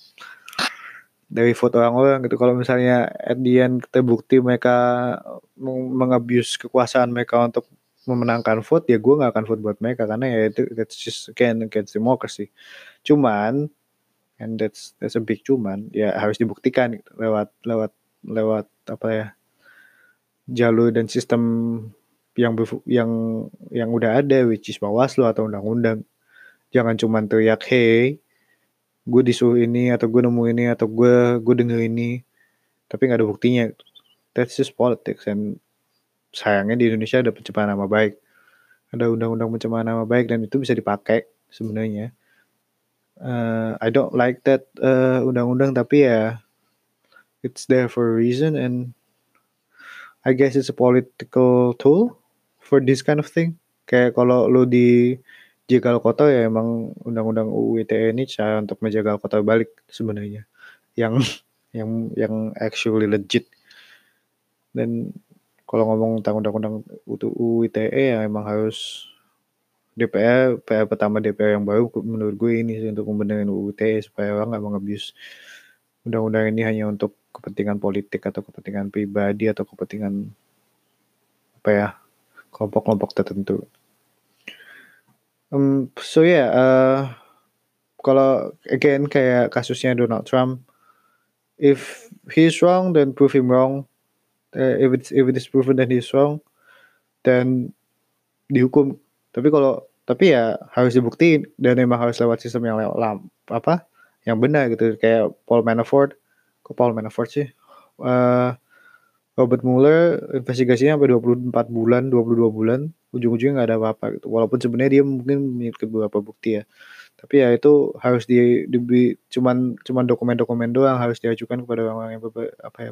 dari 1.30 1.54
foto 1.54 1.78
orang-orang 1.78 2.26
gitu 2.26 2.35
kalau 2.35 2.59
misalnya 2.59 3.06
at 3.06 3.38
the 3.38 3.62
end 3.62 3.87
terbukti 3.94 4.42
mereka 4.42 5.14
mengabuse 5.62 6.59
kekuasaan 6.59 7.14
mereka 7.14 7.38
untuk 7.38 7.70
memenangkan 8.09 8.64
vote 8.64 8.88
ya 8.88 8.97
gue 8.97 9.14
nggak 9.19 9.33
akan 9.37 9.45
vote 9.45 9.61
buat 9.61 9.78
mereka 9.85 10.09
karena 10.09 10.26
ya 10.28 10.38
itu 10.49 10.62
that's 10.73 10.97
just 10.97 11.28
again 11.28 11.61
against 11.61 11.92
democracy. 11.92 12.49
Cuman 13.04 13.69
and 14.40 14.57
that's 14.57 14.97
that's 14.97 15.16
a 15.16 15.23
big 15.23 15.45
cuman 15.45 15.92
ya 15.92 16.16
harus 16.16 16.40
dibuktikan 16.40 16.97
gitu, 16.97 17.11
lewat 17.21 17.52
lewat 17.69 17.92
lewat 18.25 18.66
apa 18.88 19.09
ya 19.12 19.26
jalur 20.49 20.88
dan 20.90 21.07
sistem 21.12 21.42
yang 22.35 22.57
yang 22.88 23.11
yang 23.69 23.90
udah 23.92 24.25
ada 24.25 24.49
which 24.49 24.73
is 24.73 24.80
bawaslu 24.80 25.28
atau 25.28 25.45
undang-undang. 25.45 26.09
Jangan 26.73 26.97
cuman 26.97 27.28
teriak 27.28 27.66
hey 27.69 28.23
gue 29.04 29.23
disuruh 29.25 29.59
ini 29.59 29.90
atau 29.90 30.07
gue 30.07 30.23
nemu 30.23 30.42
ini 30.54 30.64
atau 30.71 30.87
gue 30.87 31.40
gue 31.42 31.54
denger 31.57 31.80
ini 31.88 32.23
tapi 32.88 33.07
nggak 33.07 33.21
ada 33.21 33.28
buktinya. 33.28 33.64
That's 34.33 34.57
just 34.57 34.78
politics 34.78 35.26
and 35.28 35.61
sayangnya 36.30 36.78
di 36.78 36.90
Indonesia 36.90 37.22
ada 37.22 37.34
pencemaran 37.34 37.75
nama 37.75 37.87
baik. 37.87 38.18
Ada 38.90 39.06
undang-undang 39.10 39.50
pencemaran 39.54 39.87
nama 39.87 40.04
baik 40.06 40.30
dan 40.30 40.42
itu 40.42 40.58
bisa 40.58 40.75
dipakai 40.75 41.26
sebenarnya. 41.50 42.14
Uh, 43.20 43.76
I 43.78 43.92
don't 43.92 44.16
like 44.16 44.42
that 44.49 44.70
uh, 44.80 45.20
undang-undang 45.22 45.76
tapi 45.76 46.08
ya 46.08 46.40
it's 47.44 47.68
there 47.68 47.84
for 47.84 48.08
a 48.08 48.16
reason 48.16 48.56
and 48.56 48.96
I 50.25 50.32
guess 50.32 50.56
it's 50.56 50.72
a 50.72 50.76
political 50.76 51.76
tool 51.76 52.16
for 52.60 52.80
this 52.80 53.00
kind 53.00 53.20
of 53.20 53.28
thing. 53.28 53.56
Kayak 53.88 54.16
kalau 54.16 54.46
lo 54.46 54.68
di 54.68 55.16
jegal 55.70 56.02
kota 56.02 56.26
ya 56.26 56.50
emang 56.50 56.92
undang-undang 57.06 57.46
UU 57.46 57.87
ITE 57.87 58.10
ini 58.10 58.26
cara 58.26 58.58
untuk 58.58 58.82
menjaga 58.82 59.16
kota 59.16 59.40
balik 59.40 59.70
sebenarnya. 59.88 60.44
Yang 60.94 61.42
yang 61.76 62.10
yang 62.18 62.34
actually 62.58 63.06
legit. 63.06 63.46
Dan 64.70 65.14
kalau 65.70 65.86
ngomong 65.86 66.18
tentang 66.18 66.42
undang-undang 66.42 66.74
UU 67.06 67.70
ITE 67.70 68.18
ya 68.18 68.26
emang 68.26 68.42
harus 68.42 69.06
DPR 69.94 70.58
PR 70.66 70.90
pertama 70.90 71.22
DPR 71.22 71.54
yang 71.54 71.62
baru 71.62 71.86
menurut 72.02 72.34
gue 72.34 72.58
ini 72.58 72.82
sih 72.82 72.90
untuk 72.90 73.06
membenahi 73.06 73.46
UU 73.46 73.70
ITE 73.78 74.10
supaya 74.10 74.34
orang 74.34 74.50
nggak 74.50 74.64
mengabuse 74.66 75.14
undang-undang 76.02 76.50
ini 76.50 76.66
hanya 76.66 76.84
untuk 76.90 77.14
kepentingan 77.30 77.78
politik 77.78 78.26
atau 78.26 78.42
kepentingan 78.42 78.90
pribadi 78.90 79.46
atau 79.46 79.62
kepentingan 79.62 80.34
apa 81.62 81.70
ya 81.70 81.88
kelompok-kelompok 82.50 83.14
tertentu. 83.14 83.62
Um, 85.54 85.94
so 86.02 86.26
yeah, 86.26 86.50
uh, 86.50 87.00
kalau 88.02 88.54
again 88.70 89.06
kayak 89.06 89.54
kasusnya 89.54 89.94
Donald 89.94 90.26
Trump, 90.26 90.66
if 91.58 92.10
he's 92.32 92.58
wrong, 92.58 92.90
then 92.96 93.14
prove 93.14 93.34
him 93.34 93.50
wrong. 93.50 93.86
Uh, 94.50 94.75
if 94.83 94.90
it's 94.90 95.11
if 95.14 95.25
it 95.30 95.37
is 95.38 95.47
proven 95.47 95.78
that 95.78 95.90
he's 95.90 96.11
wrong, 96.11 96.42
then 97.23 97.71
dihukum. 98.50 98.99
Tapi 99.30 99.47
kalau 99.49 99.87
tapi 100.09 100.35
ya 100.35 100.59
harus 100.75 100.99
dibuktiin 100.99 101.47
dan 101.54 101.78
memang 101.78 102.02
harus 102.02 102.19
lewat 102.19 102.42
sistem 102.42 102.66
yang 102.66 102.83
lewat 102.83 103.23
apa 103.47 103.87
yang 104.26 104.42
benar 104.42 104.66
gitu 104.75 104.99
kayak 104.99 105.30
Paul 105.47 105.62
Manafort 105.62 106.19
kok 106.66 106.75
Paul 106.75 106.99
Manafort 106.99 107.30
sih 107.30 107.47
uh, 108.02 108.50
Robert 109.38 109.62
Mueller 109.62 110.19
investigasinya 110.35 110.99
sampai 110.99 111.14
24 111.14 111.71
bulan 111.71 112.11
22 112.11 112.50
bulan 112.50 112.90
ujung-ujungnya 113.11 113.62
nggak 113.62 113.69
ada 113.71 113.76
apa-apa 113.78 114.04
gitu. 114.19 114.26
Walaupun 114.30 114.59
sebenarnya 114.62 115.00
dia 115.00 115.04
mungkin 115.07 115.38
memiliki 115.42 115.85
beberapa 115.87 116.23
bukti 116.23 116.61
ya. 116.61 116.64
Tapi 117.19 117.35
ya 117.42 117.49
itu 117.52 117.92
harus 118.00 118.25
di, 118.25 118.64
di 118.71 118.78
cuman 119.28 119.76
cuman 119.83 120.04
dokumen-dokumen 120.07 120.71
doang 120.73 120.97
harus 120.97 121.19
diajukan 121.21 121.66
kepada 121.66 121.90
orang-orang 121.90 122.16
yang 122.16 122.23
apa 122.62 122.78
ya 122.80 122.90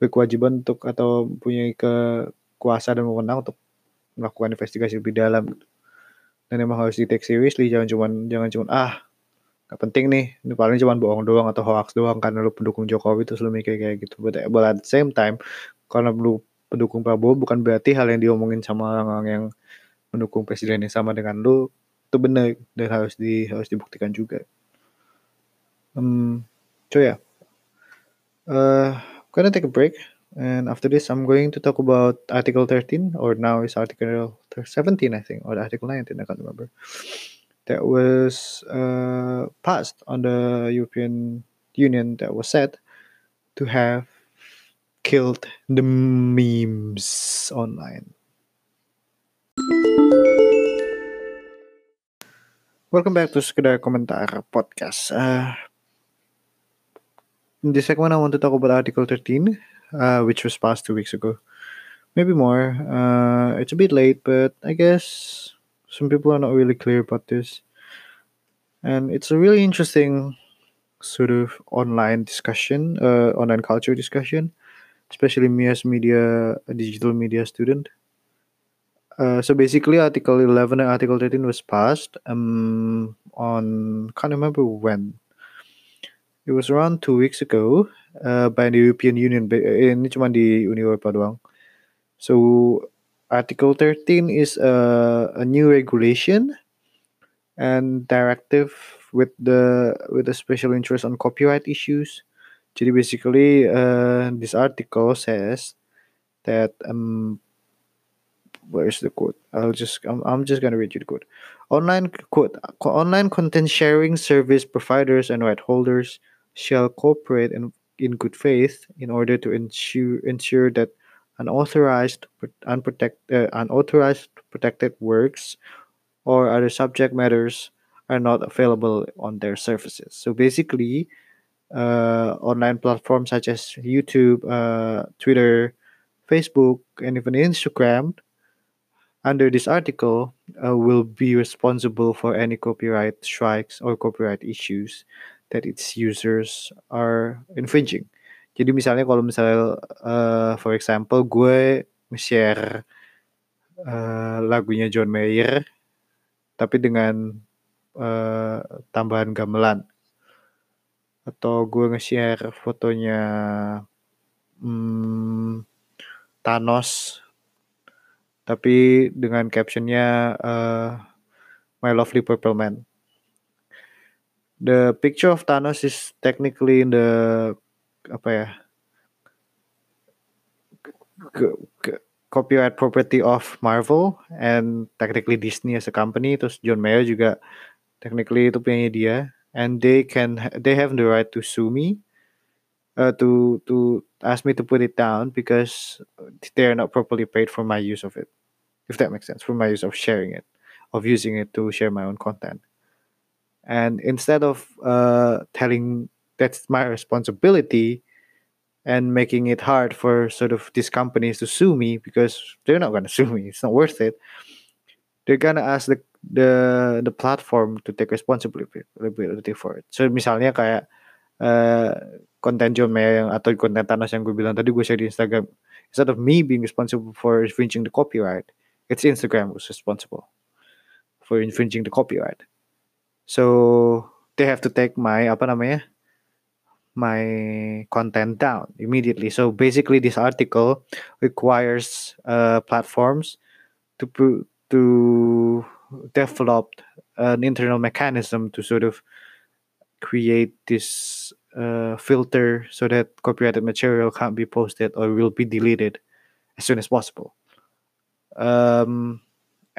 berkewajiban 0.00 0.64
untuk 0.64 0.80
atau 0.88 1.28
punya 1.28 1.68
kekuasaan 1.76 2.98
dan 2.98 3.04
wewenang 3.04 3.44
untuk 3.44 3.56
melakukan 4.16 4.56
investigasi 4.56 4.98
lebih 4.98 5.14
dalam 5.14 5.44
gitu. 5.44 5.66
Dan 6.50 6.66
emang 6.66 6.82
harus 6.82 6.98
di 6.98 7.06
take 7.06 7.22
seriously 7.22 7.70
jangan 7.70 7.86
cuman 7.86 8.10
jangan 8.26 8.48
cuman 8.50 8.68
ah 8.72 8.92
gak 9.70 9.78
penting 9.86 10.10
nih 10.10 10.34
ini 10.42 10.54
paling 10.58 10.82
cuma 10.82 10.98
bohong 10.98 11.22
doang 11.22 11.46
atau 11.46 11.62
hoax 11.62 11.94
doang 11.94 12.18
karena 12.18 12.42
lu 12.42 12.50
pendukung 12.50 12.90
Jokowi 12.90 13.22
terus 13.22 13.38
lu 13.38 13.54
mikir 13.54 13.78
kayak 13.78 14.02
gitu 14.02 14.18
but, 14.18 14.34
but 14.50 14.66
at 14.66 14.82
the 14.82 14.88
same 14.88 15.14
time 15.14 15.38
karena 15.86 16.10
lu 16.10 16.42
pendukung 16.66 17.06
Prabowo 17.06 17.38
bukan 17.38 17.62
berarti 17.62 17.94
hal 17.94 18.10
yang 18.10 18.18
diomongin 18.18 18.66
sama 18.66 18.98
orang-orang 18.98 19.26
yang 19.30 19.44
mendukung 20.10 20.42
presiden 20.42 20.82
yang 20.82 20.90
sama 20.90 21.14
dengan 21.14 21.38
lu 21.38 21.70
itu 22.10 22.18
benar 22.18 22.58
dan 22.74 22.88
harus 22.90 23.14
di 23.14 23.46
harus 23.46 23.70
dibuktikan 23.70 24.10
juga. 24.10 24.42
Um, 25.94 26.42
so 26.90 26.98
yeah, 26.98 27.22
uh, 28.50 28.98
I'm 28.98 29.19
gonna 29.32 29.50
take 29.50 29.64
a 29.64 29.68
break 29.68 29.94
and 30.36 30.68
after 30.68 30.88
this 30.88 31.10
I'm 31.10 31.26
going 31.26 31.50
to 31.52 31.60
talk 31.60 31.78
about 31.78 32.18
Article 32.30 32.66
13 32.66 33.14
or 33.18 33.34
now 33.34 33.62
is 33.62 33.76
Article 33.76 34.38
17 34.64 35.14
I 35.14 35.20
think 35.20 35.42
or 35.44 35.58
Article 35.58 35.88
19 35.88 36.20
I 36.20 36.24
can't 36.24 36.38
remember 36.38 36.70
that 37.66 37.86
was 37.86 38.64
uh, 38.66 39.46
passed 39.62 40.02
on 40.06 40.22
the 40.22 40.70
European 40.72 41.44
Union 41.74 42.16
that 42.18 42.34
was 42.34 42.48
said 42.48 42.78
to 43.56 43.64
have 43.64 44.06
killed 45.02 45.46
the 45.68 45.82
memes 45.82 47.52
online. 47.54 48.14
Welcome 52.90 53.14
back 53.14 53.30
to 53.32 53.38
Sekedar 53.38 53.78
Komentar 53.78 54.42
Podcast. 54.50 55.14
Uh, 55.14 55.54
in 57.62 57.72
this 57.72 57.86
segment, 57.86 58.12
I 58.12 58.16
want 58.16 58.32
to 58.32 58.38
talk 58.38 58.52
about 58.52 58.70
Article 58.70 59.04
13, 59.04 59.58
uh, 59.92 60.22
which 60.22 60.44
was 60.44 60.56
passed 60.56 60.86
two 60.86 60.94
weeks 60.94 61.14
ago. 61.14 61.38
Maybe 62.16 62.32
more. 62.32 62.72
Uh, 62.72 63.58
it's 63.60 63.72
a 63.72 63.76
bit 63.76 63.92
late, 63.92 64.24
but 64.24 64.54
I 64.64 64.72
guess 64.72 65.54
some 65.88 66.08
people 66.08 66.32
are 66.32 66.38
not 66.38 66.52
really 66.52 66.74
clear 66.74 67.00
about 67.00 67.28
this. 67.28 67.62
And 68.82 69.10
it's 69.10 69.30
a 69.30 69.38
really 69.38 69.62
interesting 69.62 70.36
sort 71.02 71.30
of 71.30 71.52
online 71.70 72.24
discussion, 72.24 72.98
uh, 73.00 73.30
online 73.36 73.60
culture 73.60 73.94
discussion 73.94 74.52
especially 75.10 75.48
me 75.48 75.66
as 75.66 75.84
media 75.84 76.54
a 76.68 76.74
digital 76.74 77.12
media 77.12 77.44
student. 77.44 77.88
Uh, 79.18 79.42
so 79.42 79.52
basically, 79.52 79.98
Article 79.98 80.40
11 80.40 80.80
and 80.80 80.88
Article 80.88 81.18
13 81.18 81.44
was 81.44 81.60
passed 81.60 82.16
um, 82.26 83.16
on 83.34 84.10
can't 84.16 84.32
remember 84.32 84.64
when. 84.64 85.18
It 86.46 86.52
was 86.52 86.70
around 86.70 87.02
two 87.02 87.16
weeks 87.16 87.42
ago 87.42 87.88
uh, 88.24 88.48
by 88.48 88.70
the 88.70 88.78
European 88.78 89.16
Union. 89.16 89.48
Ini 89.48 90.08
cuma 90.12 90.32
di 90.32 90.64
Uni 90.66 90.80
Eropa 90.80 91.12
doang. 91.12 91.38
So 92.18 92.88
Article 93.30 93.74
13 93.74 94.28
is 94.30 94.56
a, 94.56 95.30
a 95.36 95.44
new 95.44 95.70
regulation 95.70 96.56
and 97.56 98.08
directive 98.08 98.74
with 99.12 99.30
the 99.38 99.94
with 100.10 100.26
a 100.26 100.34
special 100.34 100.72
interest 100.72 101.04
on 101.04 101.20
copyright 101.20 101.68
issues 101.68 102.24
Jadi 102.76 102.94
basically, 102.94 103.66
uh, 103.66 104.30
this 104.34 104.54
article 104.54 105.14
says 105.14 105.74
that 106.44 106.74
um, 106.86 107.40
where 108.70 108.86
is 108.86 109.00
the 109.00 109.10
quote? 109.10 109.36
I'll 109.52 109.72
just 109.74 110.04
I'm, 110.06 110.22
I'm 110.24 110.44
just 110.44 110.62
gonna 110.62 110.76
read 110.76 110.94
you 110.94 111.00
the 111.00 111.04
quote. 111.04 111.24
Online 111.70 112.10
quote 112.30 112.56
online 112.82 113.30
content 113.30 113.70
sharing 113.70 114.16
service 114.16 114.64
providers 114.64 115.30
and 115.30 115.42
right 115.42 115.58
holders 115.58 116.18
shall 116.54 116.88
cooperate 116.88 117.52
in, 117.52 117.72
in 117.98 118.12
good 118.16 118.36
faith 118.36 118.86
in 118.98 119.10
order 119.10 119.36
to 119.38 119.52
ensure 119.52 120.18
ensure 120.20 120.70
that 120.70 120.90
unauthorized 121.38 122.26
unprotect, 122.66 123.16
uh, 123.32 123.48
unauthorized 123.52 124.28
protected 124.50 124.92
works 125.00 125.56
or 126.24 126.50
other 126.50 126.68
subject 126.68 127.14
matters 127.14 127.70
are 128.08 128.20
not 128.20 128.42
available 128.42 129.06
on 129.18 129.38
their 129.38 129.56
services. 129.56 130.14
So 130.14 130.34
basically, 130.34 131.08
uh, 131.74 132.36
online 132.40 132.78
platforms 132.78 133.30
such 133.30 133.48
as 133.48 133.74
YouTube, 133.78 134.44
uh, 134.44 135.06
Twitter, 135.18 135.74
Facebook, 136.28 136.80
and 136.98 137.16
even 137.16 137.34
Instagram, 137.34 138.18
under 139.24 139.50
this 139.50 139.68
article, 139.68 140.34
uh, 140.64 140.76
will 140.76 141.04
be 141.04 141.36
responsible 141.36 142.12
for 142.12 142.34
any 142.34 142.56
copyright 142.56 143.24
strikes 143.24 143.80
or 143.80 143.96
copyright 143.96 144.42
issues 144.42 145.04
that 145.50 145.66
its 145.66 145.98
users 145.98 146.70
are 146.90 147.42
infringing. 147.54 148.06
Jadi 148.54 148.70
misalnya 148.74 149.06
kalau 149.06 149.22
misalnya, 149.22 149.78
uh, 150.02 150.54
for 150.58 150.74
example, 150.74 151.22
gue 151.26 151.86
share 152.18 152.82
uh, 153.86 154.38
lagunya 154.42 154.90
John 154.90 155.08
Mayer, 155.08 155.64
tapi 156.58 156.76
dengan 156.82 157.40
uh, 157.96 158.60
tambahan 158.90 159.32
gamelan 159.32 159.86
atau 161.24 161.68
gue 161.68 161.94
nge-share 161.94 162.50
fotonya 162.50 163.20
hmm, 164.58 165.62
Thanos 166.40 167.20
tapi 168.50 169.06
dengan 169.14 169.46
captionnya 169.46 170.34
uh, 170.42 170.98
My 171.86 171.94
Lovely 171.94 172.18
Purple 172.18 172.58
Man. 172.58 172.82
The 174.60 174.92
picture 175.00 175.32
of 175.32 175.48
Thanos 175.48 175.84
is 175.84 176.12
technically 176.20 176.84
in 176.84 176.92
the 176.92 177.56
apa 178.12 178.28
ya 178.28 178.46
copyright 182.28 182.76
property 182.76 183.20
of 183.24 183.56
Marvel 183.64 184.20
and 184.36 184.88
technically 185.00 185.40
Disney 185.40 185.76
as 185.76 185.88
a 185.88 185.92
company. 185.92 186.36
Terus 186.36 186.60
John 186.60 186.80
Mayer 186.84 187.08
juga 187.08 187.40
technically 188.04 188.52
itu 188.52 188.60
punya 188.60 188.92
dia. 188.92 189.16
And 189.50 189.82
they 189.82 190.06
can 190.06 190.38
they 190.54 190.78
have 190.78 190.94
the 190.94 191.08
right 191.08 191.26
to 191.34 191.42
sue 191.42 191.74
me 191.74 191.98
uh, 192.94 193.10
to 193.18 193.58
to 193.66 194.04
ask 194.22 194.46
me 194.46 194.54
to 194.54 194.62
put 194.62 194.78
it 194.78 194.94
down 194.94 195.34
because 195.34 195.98
they 196.54 196.70
are 196.70 196.76
not 196.78 196.94
properly 196.94 197.26
paid 197.26 197.50
for 197.50 197.66
my 197.66 197.80
use 197.82 198.06
of 198.06 198.14
it. 198.14 198.30
If 198.86 199.00
that 199.02 199.10
makes 199.10 199.26
sense 199.26 199.42
for 199.42 199.56
my 199.56 199.66
use 199.66 199.82
of 199.82 199.96
sharing 199.96 200.30
it 200.36 200.46
of 200.92 201.06
using 201.06 201.38
it 201.38 201.54
to 201.54 201.70
share 201.70 201.90
my 201.90 202.04
own 202.04 202.18
content 202.18 202.60
and 203.64 204.00
instead 204.00 204.42
of 204.42 204.66
uh, 204.84 205.40
telling 205.54 206.08
that's 206.38 206.68
my 206.68 206.84
responsibility 206.84 208.02
and 208.84 209.12
making 209.12 209.46
it 209.46 209.60
hard 209.60 209.94
for 209.94 210.30
sort 210.30 210.52
of 210.52 210.70
these 210.74 210.88
companies 210.88 211.38
to 211.38 211.46
sue 211.46 211.76
me 211.76 211.98
because 211.98 212.40
they're 212.64 212.78
not 212.78 212.90
going 212.90 213.04
to 213.08 213.08
sue 213.08 213.26
me 213.26 213.48
it's 213.48 213.62
not 213.62 213.72
worth 213.72 214.00
it 214.00 214.18
they're 215.26 215.36
gonna 215.36 215.62
ask 215.62 215.86
the 215.86 216.00
the 216.24 217.00
the 217.04 217.10
platform 217.10 217.78
to 217.84 217.92
take 217.92 218.10
responsibility 218.10 219.52
for 219.54 219.76
it. 219.76 219.84
So 219.88 220.08
misalnya 220.08 220.52
kayak 220.52 220.84
uh, 221.40 221.96
konten 222.44 222.76
yang 222.76 223.32
atau 223.32 223.56
konten 223.56 223.86
Thanos 223.88 224.12
yang 224.12 224.24
gue 224.24 224.36
bilang 224.36 224.52
tadi 224.52 224.68
gue 224.68 224.84
share 224.84 225.00
di 225.00 225.08
Instagram 225.08 225.48
instead 225.88 226.08
of 226.12 226.20
me 226.20 226.44
being 226.44 226.60
responsible 226.60 227.16
for 227.16 227.44
infringing 227.44 227.84
the 227.84 227.92
copyright 227.92 228.48
it's 228.88 229.04
Instagram 229.04 229.52
who's 229.52 229.68
responsible 229.68 230.28
for 231.24 231.40
infringing 231.40 231.84
the 231.84 231.92
copyright 231.92 232.44
so 233.30 234.10
they 234.34 234.42
have 234.42 234.58
to 234.58 234.70
take 234.74 234.98
my 234.98 235.30
apa 235.30 235.46
namanya 235.46 235.86
my 236.98 237.86
content 237.94 238.42
down 238.42 238.74
immediately. 238.82 239.30
So 239.30 239.54
basically, 239.54 240.02
this 240.02 240.18
article 240.18 240.82
requires 241.22 242.18
uh, 242.26 242.58
platforms 242.66 243.38
to 244.02 244.10
to 244.74 244.82
develop 246.10 246.74
an 247.14 247.46
internal 247.46 247.78
mechanism 247.78 248.50
to 248.50 248.66
sort 248.66 248.82
of 248.82 248.98
create 250.02 250.58
this 250.66 251.30
uh, 251.54 251.94
filter 252.02 252.66
so 252.74 252.90
that 252.90 253.14
copyrighted 253.22 253.62
material 253.62 254.10
can't 254.10 254.34
be 254.34 254.46
posted 254.46 254.90
or 254.98 255.14
will 255.14 255.30
be 255.30 255.46
deleted 255.46 256.02
as 256.58 256.66
soon 256.66 256.82
as 256.82 256.90
possible. 256.90 257.38
Um, 258.34 259.22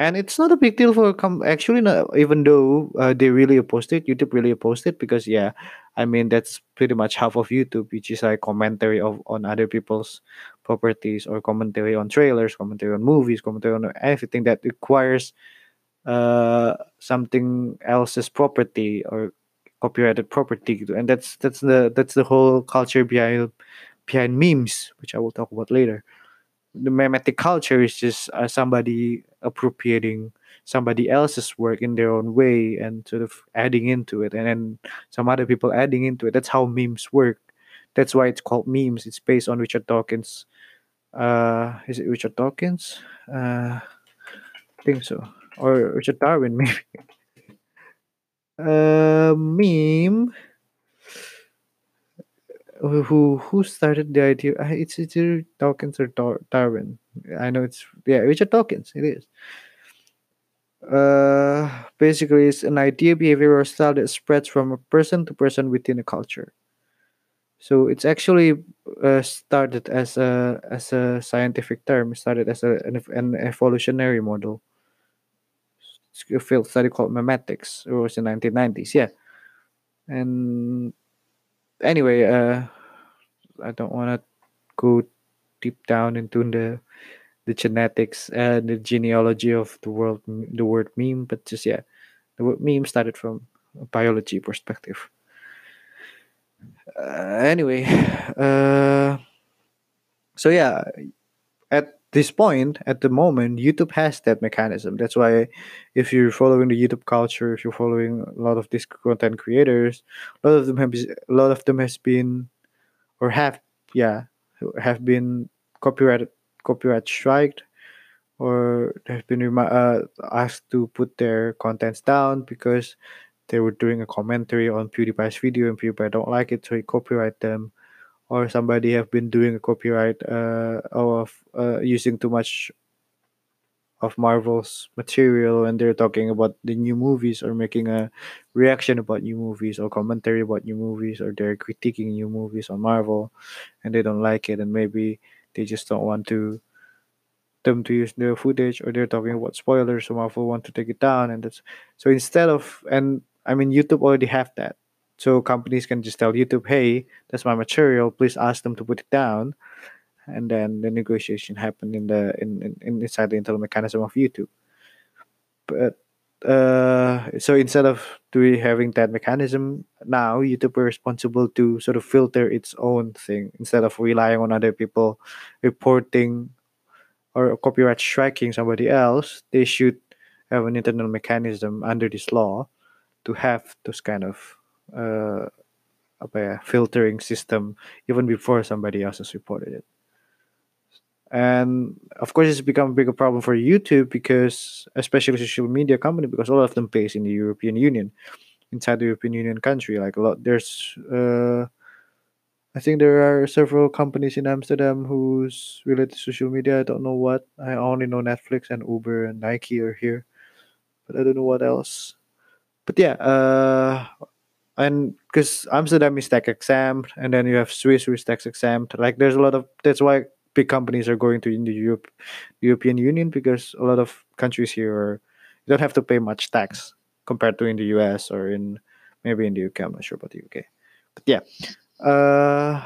and 0.01 0.17
it's 0.17 0.39
not 0.39 0.51
a 0.51 0.57
big 0.57 0.77
deal 0.77 0.93
for 0.93 1.13
actually 1.45 1.81
not, 1.81 2.09
even 2.17 2.43
though 2.43 2.91
uh, 2.97 3.13
they 3.13 3.29
really 3.29 3.57
opposed 3.57 3.93
it 3.93 4.05
youtube 4.07 4.33
really 4.33 4.51
opposed 4.51 4.87
it 4.87 4.97
because 4.97 5.27
yeah 5.27 5.51
i 5.97 6.05
mean 6.05 6.27
that's 6.29 6.59
pretty 6.75 6.95
much 6.95 7.15
half 7.15 7.35
of 7.35 7.49
youtube 7.49 7.91
which 7.91 8.09
is 8.09 8.23
like 8.23 8.41
commentary 8.41 8.99
of 8.99 9.21
on 9.27 9.45
other 9.45 9.67
people's 9.67 10.21
properties 10.63 11.27
or 11.27 11.39
commentary 11.41 11.93
on 11.95 12.09
trailers 12.09 12.55
commentary 12.55 12.93
on 12.93 13.03
movies 13.03 13.41
commentary 13.41 13.75
on 13.75 13.91
everything 14.01 14.43
that 14.43 14.59
requires 14.63 15.33
uh 16.05 16.75
something 16.99 17.77
else's 17.85 18.29
property 18.29 19.03
or 19.05 19.33
copyrighted 19.81 20.29
property. 20.29 20.85
And 20.95 21.09
that's 21.09 21.37
that's 21.37 21.59
the 21.59 21.91
that's 21.95 22.13
the 22.13 22.23
whole 22.23 22.61
culture 22.63 23.03
behind 23.05 23.51
behind 24.05 24.37
memes 24.39 24.91
which 24.99 25.15
i 25.15 25.19
will 25.19 25.31
talk 25.31 25.51
about 25.51 25.71
later 25.71 26.03
the 26.73 26.89
memetic 26.91 27.37
culture 27.37 27.81
is 27.81 27.95
just 27.95 28.29
uh, 28.33 28.47
somebody 28.47 29.23
appropriating 29.41 30.31
somebody 30.65 31.09
else's 31.09 31.57
work 31.57 31.81
in 31.81 31.95
their 31.95 32.11
own 32.13 32.33
way 32.33 32.77
and 32.77 33.07
sort 33.07 33.21
of 33.21 33.33
adding 33.55 33.87
into 33.87 34.21
it 34.21 34.33
and 34.33 34.45
then 34.47 34.79
some 35.09 35.27
other 35.27 35.45
people 35.45 35.73
adding 35.73 36.05
into 36.05 36.27
it. 36.27 36.33
That's 36.33 36.47
how 36.49 36.65
memes 36.65 37.11
work. 37.11 37.39
That's 37.95 38.15
why 38.15 38.27
it's 38.27 38.41
called 38.41 38.67
memes. 38.67 39.05
It's 39.05 39.19
based 39.19 39.49
on 39.49 39.59
richard 39.59 39.85
dawkins 39.87 40.45
uh 41.13 41.79
is 41.87 41.99
it 41.99 42.07
richard 42.07 42.35
dawkins? 42.35 42.99
Uh 43.33 43.79
i 44.79 44.83
think 44.85 45.03
so. 45.03 45.27
Or 45.57 45.93
richard 45.93 46.19
darwin 46.19 46.57
maybe. 46.61 46.79
Uh 48.59 49.33
meme 49.37 50.33
who 52.87 53.37
who 53.37 53.63
started 53.63 54.13
the 54.13 54.21
idea? 54.23 54.53
It's 54.59 54.97
either 54.99 55.43
Dawkins 55.59 55.99
or 55.99 56.07
Dar- 56.07 56.41
Darwin. 56.51 56.97
I 57.39 57.49
know 57.49 57.63
it's 57.63 57.85
yeah 58.05 58.17
Richard 58.19 58.49
Dawkins. 58.49 58.91
It 58.95 59.03
is. 59.05 59.27
Uh, 60.87 61.85
basically, 61.97 62.47
it's 62.47 62.63
an 62.63 62.77
idea, 62.77 63.15
behavior, 63.15 63.57
or 63.57 63.65
style 63.65 63.93
that 63.93 64.07
spreads 64.09 64.47
from 64.47 64.71
a 64.71 64.77
person 64.77 65.25
to 65.25 65.33
person 65.33 65.69
within 65.69 65.99
a 65.99 66.03
culture. 66.03 66.53
So 67.59 67.87
it's 67.87 68.03
actually 68.05 68.61
uh, 69.03 69.21
started 69.21 69.87
as 69.87 70.17
a 70.17 70.59
as 70.69 70.91
a 70.93 71.21
scientific 71.21 71.85
term. 71.85 72.11
It 72.11 72.17
started 72.17 72.49
as 72.49 72.63
a, 72.63 72.77
an, 72.85 73.01
an 73.13 73.35
evolutionary 73.35 74.19
model. 74.21 74.61
It's 76.11 76.23
a 76.31 76.39
field 76.39 76.67
study 76.67 76.89
called 76.89 77.11
memetics. 77.11 77.85
It 77.87 77.93
was 77.93 78.17
in 78.17 78.25
1990s. 78.25 78.93
Yeah, 78.93 79.09
and 80.07 80.93
anyway, 81.81 82.23
uh, 82.23 82.63
I 83.63 83.71
don't 83.71 83.91
want 83.91 84.21
to 84.21 84.27
go 84.77 85.03
deep 85.61 85.85
down 85.87 86.15
into 86.15 86.43
the 86.43 86.79
the 87.45 87.53
genetics 87.53 88.29
and 88.29 88.69
the 88.69 88.77
genealogy 88.77 89.51
of 89.51 89.79
the 89.81 89.89
world, 89.89 90.21
the 90.27 90.65
word 90.65 90.89
meme, 90.95 91.25
but 91.25 91.45
just 91.45 91.65
yeah, 91.65 91.81
the 92.37 92.43
word 92.43 92.61
meme 92.61 92.85
started 92.85 93.17
from 93.17 93.47
a 93.79 93.85
biology 93.85 94.39
perspective. 94.39 95.09
Uh, 96.97 97.41
anyway, 97.41 97.83
uh, 98.37 99.17
so 100.35 100.49
yeah, 100.49 100.83
at 101.71 102.00
this 102.11 102.31
point, 102.31 102.77
at 102.85 103.01
the 103.01 103.09
moment, 103.09 103.59
YouTube 103.59 103.91
has 103.93 104.19
that 104.21 104.41
mechanism. 104.41 104.97
That's 104.97 105.15
why, 105.15 105.47
if 105.95 106.11
you're 106.11 106.31
following 106.31 106.67
the 106.67 106.81
YouTube 106.81 107.05
culture, 107.05 107.53
if 107.53 107.63
you're 107.63 107.73
following 107.73 108.21
a 108.21 108.41
lot 108.41 108.57
of 108.57 108.67
these 108.69 108.85
content 108.85 109.37
creators, 109.39 110.03
a 110.43 110.49
lot 110.49 110.57
of 110.57 110.65
them 110.67 110.77
have 110.77 110.93
a 110.93 111.33
lot 111.33 111.51
of 111.51 111.63
them 111.65 111.79
has 111.79 111.97
been, 111.97 112.49
or 113.19 113.29
have 113.29 113.59
yeah, 113.93 114.23
have 114.79 115.05
been 115.05 115.49
copyright 115.79 116.27
copyright 116.63 117.07
striked, 117.07 117.63
or 118.39 119.01
have 119.07 119.25
been 119.27 119.57
uh, 119.57 120.01
asked 120.31 120.69
to 120.71 120.87
put 120.93 121.17
their 121.17 121.53
contents 121.53 122.01
down 122.01 122.41
because 122.41 122.97
they 123.47 123.59
were 123.59 123.71
doing 123.71 124.01
a 124.01 124.05
commentary 124.05 124.69
on 124.69 124.89
PewDiePie's 124.89 125.37
video 125.37 125.69
and 125.69 125.79
PewDiePie 125.79 126.11
don't 126.11 126.29
like 126.29 126.51
it, 126.51 126.65
so 126.65 126.75
he 126.75 126.81
copyright 126.81 127.39
them 127.39 127.71
or 128.31 128.47
somebody 128.49 128.93
have 128.93 129.11
been 129.11 129.29
doing 129.29 129.55
a 129.55 129.59
copyright 129.59 130.15
uh, 130.23 130.79
of 130.91 131.35
uh, 131.57 131.79
using 131.81 132.17
too 132.17 132.29
much 132.31 132.71
of 134.01 134.17
Marvel's 134.17 134.89
material 134.97 135.65
and 135.65 135.77
they're 135.79 135.93
talking 135.93 136.29
about 136.31 136.55
the 136.63 136.73
new 136.75 136.95
movies 136.95 137.43
or 137.43 137.53
making 137.53 137.87
a 137.87 138.09
reaction 138.55 138.97
about 138.97 139.21
new 139.21 139.37
movies 139.37 139.77
or 139.77 139.89
commentary 139.89 140.41
about 140.41 140.65
new 140.65 140.75
movies 140.75 141.21
or 141.21 141.31
they're 141.37 141.55
critiquing 141.55 142.07
new 142.17 142.27
movies 142.27 142.69
on 142.71 142.81
Marvel 142.81 143.31
and 143.83 143.93
they 143.93 144.01
don't 144.01 144.21
like 144.21 144.49
it 144.49 144.59
and 144.59 144.73
maybe 144.73 145.19
they 145.53 145.65
just 145.65 145.87
don't 145.87 146.01
want 146.01 146.25
to 146.27 146.59
them 147.63 147.83
to 147.83 147.93
use 147.93 148.13
the 148.17 148.35
footage 148.35 148.81
or 148.81 148.91
they're 148.91 149.05
talking 149.07 149.33
about 149.33 149.55
spoilers 149.55 150.07
so 150.07 150.15
Marvel 150.15 150.47
want 150.47 150.63
to 150.63 150.71
take 150.71 150.89
it 150.89 150.99
down 150.99 151.29
and 151.29 151.43
that's 151.43 151.61
so 151.97 152.09
instead 152.09 152.49
of 152.49 152.83
and 152.89 153.21
I 153.45 153.53
mean 153.53 153.71
YouTube 153.71 154.01
already 154.01 154.25
have 154.27 154.51
that 154.57 154.75
so 155.21 155.39
companies 155.39 155.85
can 155.85 156.01
just 156.01 156.17
tell 156.17 156.33
YouTube, 156.33 156.65
"Hey, 156.65 157.05
that's 157.29 157.45
my 157.45 157.53
material. 157.53 158.09
Please 158.09 158.37
ask 158.37 158.63
them 158.63 158.75
to 158.77 158.83
put 158.83 159.01
it 159.05 159.09
down." 159.13 159.53
And 160.25 160.49
then 160.49 160.81
the 160.81 160.89
negotiation 160.89 161.55
happened 161.61 161.95
in 161.95 162.07
the 162.07 162.33
in, 162.41 162.73
in, 162.81 163.01
inside 163.01 163.29
the 163.29 163.37
internal 163.37 163.61
mechanism 163.61 164.01
of 164.01 164.17
YouTube. 164.17 164.49
But 165.67 166.01
uh, 166.41 167.37
so 167.37 167.53
instead 167.53 167.85
of 167.85 168.01
doing 168.31 168.57
having 168.57 168.97
that 168.97 169.11
mechanism, 169.11 169.85
now 170.05 170.41
YouTube 170.41 170.73
is 170.81 170.97
responsible 170.97 171.47
to 171.49 171.79
sort 171.79 171.97
of 171.97 172.03
filter 172.03 172.49
its 172.49 172.73
own 172.79 173.13
thing 173.13 173.51
instead 173.59 173.83
of 173.83 173.99
relying 173.99 174.41
on 174.41 174.51
other 174.51 174.73
people 174.73 175.19
reporting 175.61 176.49
or 177.35 177.55
copyright 177.57 178.01
striking 178.01 178.51
somebody 178.53 178.89
else. 178.89 179.43
They 179.51 179.65
should 179.65 180.01
have 180.49 180.65
an 180.65 180.75
internal 180.75 181.07
mechanism 181.07 181.83
under 181.83 182.09
this 182.09 182.31
law 182.31 182.69
to 183.25 183.33
have 183.33 183.75
those 183.85 184.01
kind 184.01 184.23
of 184.23 184.57
uh, 184.95 185.47
apa 186.21 186.37
ya 186.37 186.55
filtering 186.61 187.19
system 187.19 187.75
even 188.07 188.25
before 188.29 188.63
somebody 188.63 189.01
else 189.03 189.17
has 189.17 189.33
reported 189.33 189.73
it. 189.73 189.85
And 191.31 191.95
of 192.19 192.33
course, 192.33 192.51
it's 192.51 192.59
become 192.59 192.91
a 192.91 192.93
bigger 192.93 193.13
problem 193.15 193.41
for 193.41 193.55
YouTube 193.55 194.11
because, 194.11 194.87
especially 194.99 195.39
social 195.39 195.67
media 195.67 195.97
company, 195.97 196.27
because 196.27 196.49
all 196.49 196.59
of 196.59 196.75
them 196.75 196.87
based 196.91 197.15
in 197.15 197.23
the 197.23 197.31
European 197.31 197.75
Union. 197.75 198.11
inside 198.71 198.99
the 198.99 199.05
European 199.05 199.33
Union 199.33 199.59
country. 199.59 199.99
Like 199.99 200.17
a 200.17 200.21
lot, 200.21 200.43
there's 200.43 200.95
uh, 201.11 201.67
I 202.73 202.79
think 202.79 202.99
there 202.99 203.19
are 203.19 203.47
several 203.47 203.89
companies 203.89 204.37
in 204.37 204.47
Amsterdam 204.47 205.03
who's 205.05 205.81
related 205.85 206.13
to 206.15 206.17
social 206.17 206.49
media. 206.49 206.79
I 206.79 206.83
don't 206.83 207.03
know 207.03 207.19
what. 207.19 207.47
I 207.59 207.73
only 207.73 208.07
know 208.07 208.21
Netflix 208.21 208.69
and 208.69 208.83
Uber 208.87 209.25
and 209.25 209.39
Nike 209.41 209.79
are 209.81 209.93
here, 209.93 210.25
but 211.05 211.19
I 211.19 211.23
don't 211.23 211.35
know 211.35 211.43
what 211.43 211.61
else. 211.61 212.15
But 212.85 212.97
yeah, 212.97 213.19
uh, 213.19 214.07
and 214.77 215.15
because 215.31 215.67
Amsterdam 215.71 216.17
is 216.17 216.29
tech 216.29 216.47
exempt, 216.47 217.11
and 217.17 217.33
then 217.33 217.45
you 217.45 217.55
have 217.55 217.71
Swiss 217.71 218.07
is 218.07 218.23
tax 218.23 218.45
exempt. 218.45 218.97
Like 218.97 219.17
there's 219.17 219.35
a 219.35 219.41
lot 219.41 219.55
of 219.55 219.67
that's 219.83 220.01
why 220.01 220.25
big 220.53 220.67
companies 220.67 221.07
are 221.07 221.15
going 221.15 221.41
to 221.41 221.49
in 221.49 221.63
the 221.63 221.73
Europe, 221.73 222.07
European 222.61 222.97
Union 222.97 223.29
because 223.29 223.75
a 223.79 223.83
lot 223.83 223.99
of 223.99 224.23
countries 224.37 224.71
here 224.71 224.93
are, 224.93 225.21
you 225.65 225.71
don't 225.71 225.79
have 225.79 225.93
to 225.93 226.01
pay 226.01 226.19
much 226.19 226.51
tax 226.51 226.93
compared 227.25 227.57
to 227.59 227.65
in 227.65 227.77
the 227.77 227.85
US 227.95 228.31
or 228.31 228.49
in 228.51 228.79
maybe 229.23 229.47
in 229.47 229.53
the 229.53 229.65
UK. 229.65 229.81
I'm 229.81 229.91
not 229.93 230.03
sure 230.03 230.17
about 230.17 230.31
the 230.31 230.43
UK, 230.43 230.65
but 231.15 231.23
yeah. 231.25 231.39
Uh, 232.03 232.83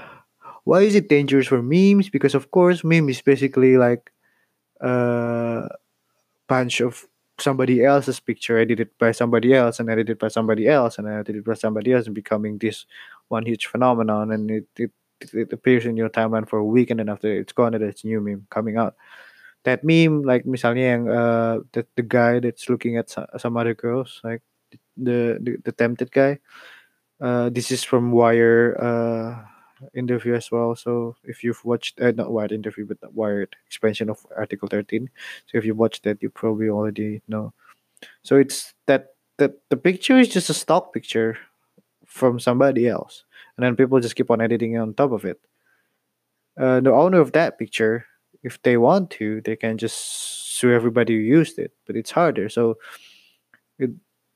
why 0.64 0.82
is 0.82 0.96
it 0.96 1.10
dangerous 1.10 1.48
for 1.48 1.62
memes? 1.62 2.10
Because 2.10 2.36
of 2.36 2.52
course, 2.52 2.84
meme 2.84 3.10
is 3.10 3.22
basically 3.22 3.78
like 3.78 4.12
a 4.82 5.70
bunch 6.48 6.82
of 6.82 7.08
somebody 7.38 7.84
else's 7.84 8.20
picture 8.20 8.58
edited 8.58 8.90
by 9.00 9.12
somebody 9.12 9.54
else 9.54 9.80
and 9.80 9.90
edited 9.90 10.18
by 10.20 10.28
somebody 10.28 10.68
else 10.68 10.98
and 10.98 11.08
edited 11.08 11.44
by 11.44 11.54
somebody 11.54 11.92
else 11.92 12.06
and 12.06 12.16
becoming 12.16 12.58
this 12.58 12.86
one 13.28 13.46
huge 13.46 13.66
phenomenon. 13.66 14.32
And 14.32 14.52
it, 14.52 14.68
it 14.78 14.92
it 15.34 15.54
appears 15.54 15.86
in 15.86 15.98
your 15.98 16.10
timeline 16.10 16.48
for 16.48 16.60
a 16.60 16.66
week 16.66 16.92
and 16.92 17.00
then 17.00 17.10
after 17.10 17.32
it's 17.32 17.54
gone 17.54 17.72
there's 17.72 18.04
new 18.04 18.20
meme 18.22 18.48
coming 18.50 18.78
out. 18.78 18.96
That 19.64 19.84
meme 19.84 20.24
like 20.24 20.46
misalnya 20.46 20.84
yang 20.84 21.10
uh 21.10 21.60
the, 21.74 21.88
the 21.96 22.04
guy 22.04 22.40
that's 22.40 22.70
looking 22.70 22.98
at 22.98 23.10
some, 23.10 23.26
some 23.38 23.58
other 23.58 23.74
girls 23.74 24.22
like 24.24 24.44
the, 24.98 25.40
the 25.42 25.58
the 25.64 25.72
tempted 25.72 26.12
guy. 26.12 26.40
Uh 27.20 27.50
this 27.50 27.72
is 27.72 27.84
from 27.84 28.12
wire 28.12 28.76
uh 28.78 29.55
interview 29.94 30.34
as 30.34 30.52
well. 30.52 30.76
So 30.76 31.16
if 31.24 31.44
you've 31.44 31.64
watched 31.66 32.00
uh, 32.02 32.12
not 32.12 32.32
wired 32.32 32.52
interview 32.52 32.86
but 32.86 33.14
wired 33.14 33.56
expansion 33.66 34.10
of 34.10 34.26
article 34.36 34.68
13 34.68 35.10
so 35.46 35.58
if 35.58 35.66
you 35.66 35.76
watched 35.76 36.04
that 36.04 36.22
you 36.22 36.30
probably 36.30 36.70
already 36.70 37.22
know. 37.28 37.54
So 38.24 38.38
it's 38.38 38.74
that 38.88 39.16
that 39.38 39.54
the 39.70 39.78
picture 39.78 40.18
is 40.18 40.30
just 40.30 40.50
a 40.50 40.54
stock 40.54 40.94
picture 40.94 41.38
from 42.06 42.40
somebody 42.40 42.88
else 42.88 43.24
and 43.58 43.66
then 43.66 43.76
people 43.76 44.00
just 44.00 44.16
keep 44.16 44.32
on 44.32 44.42
editing 44.42 44.78
on 44.78 44.94
top 44.94 45.12
of 45.12 45.26
it. 45.26 45.40
Uh, 46.58 46.80
the 46.80 46.92
owner 46.92 47.20
of 47.20 47.34
that 47.34 47.60
picture 47.60 48.06
if 48.44 48.62
they 48.62 48.78
want 48.78 49.10
to 49.10 49.42
they 49.42 49.56
can 49.56 49.78
just 49.78 49.98
sue 50.58 50.72
everybody 50.72 51.14
who 51.14 51.20
used 51.20 51.60
it 51.60 51.72
but 51.86 51.96
it's 51.96 52.12
harder. 52.12 52.50
So 52.50 52.78
it, 53.80 53.92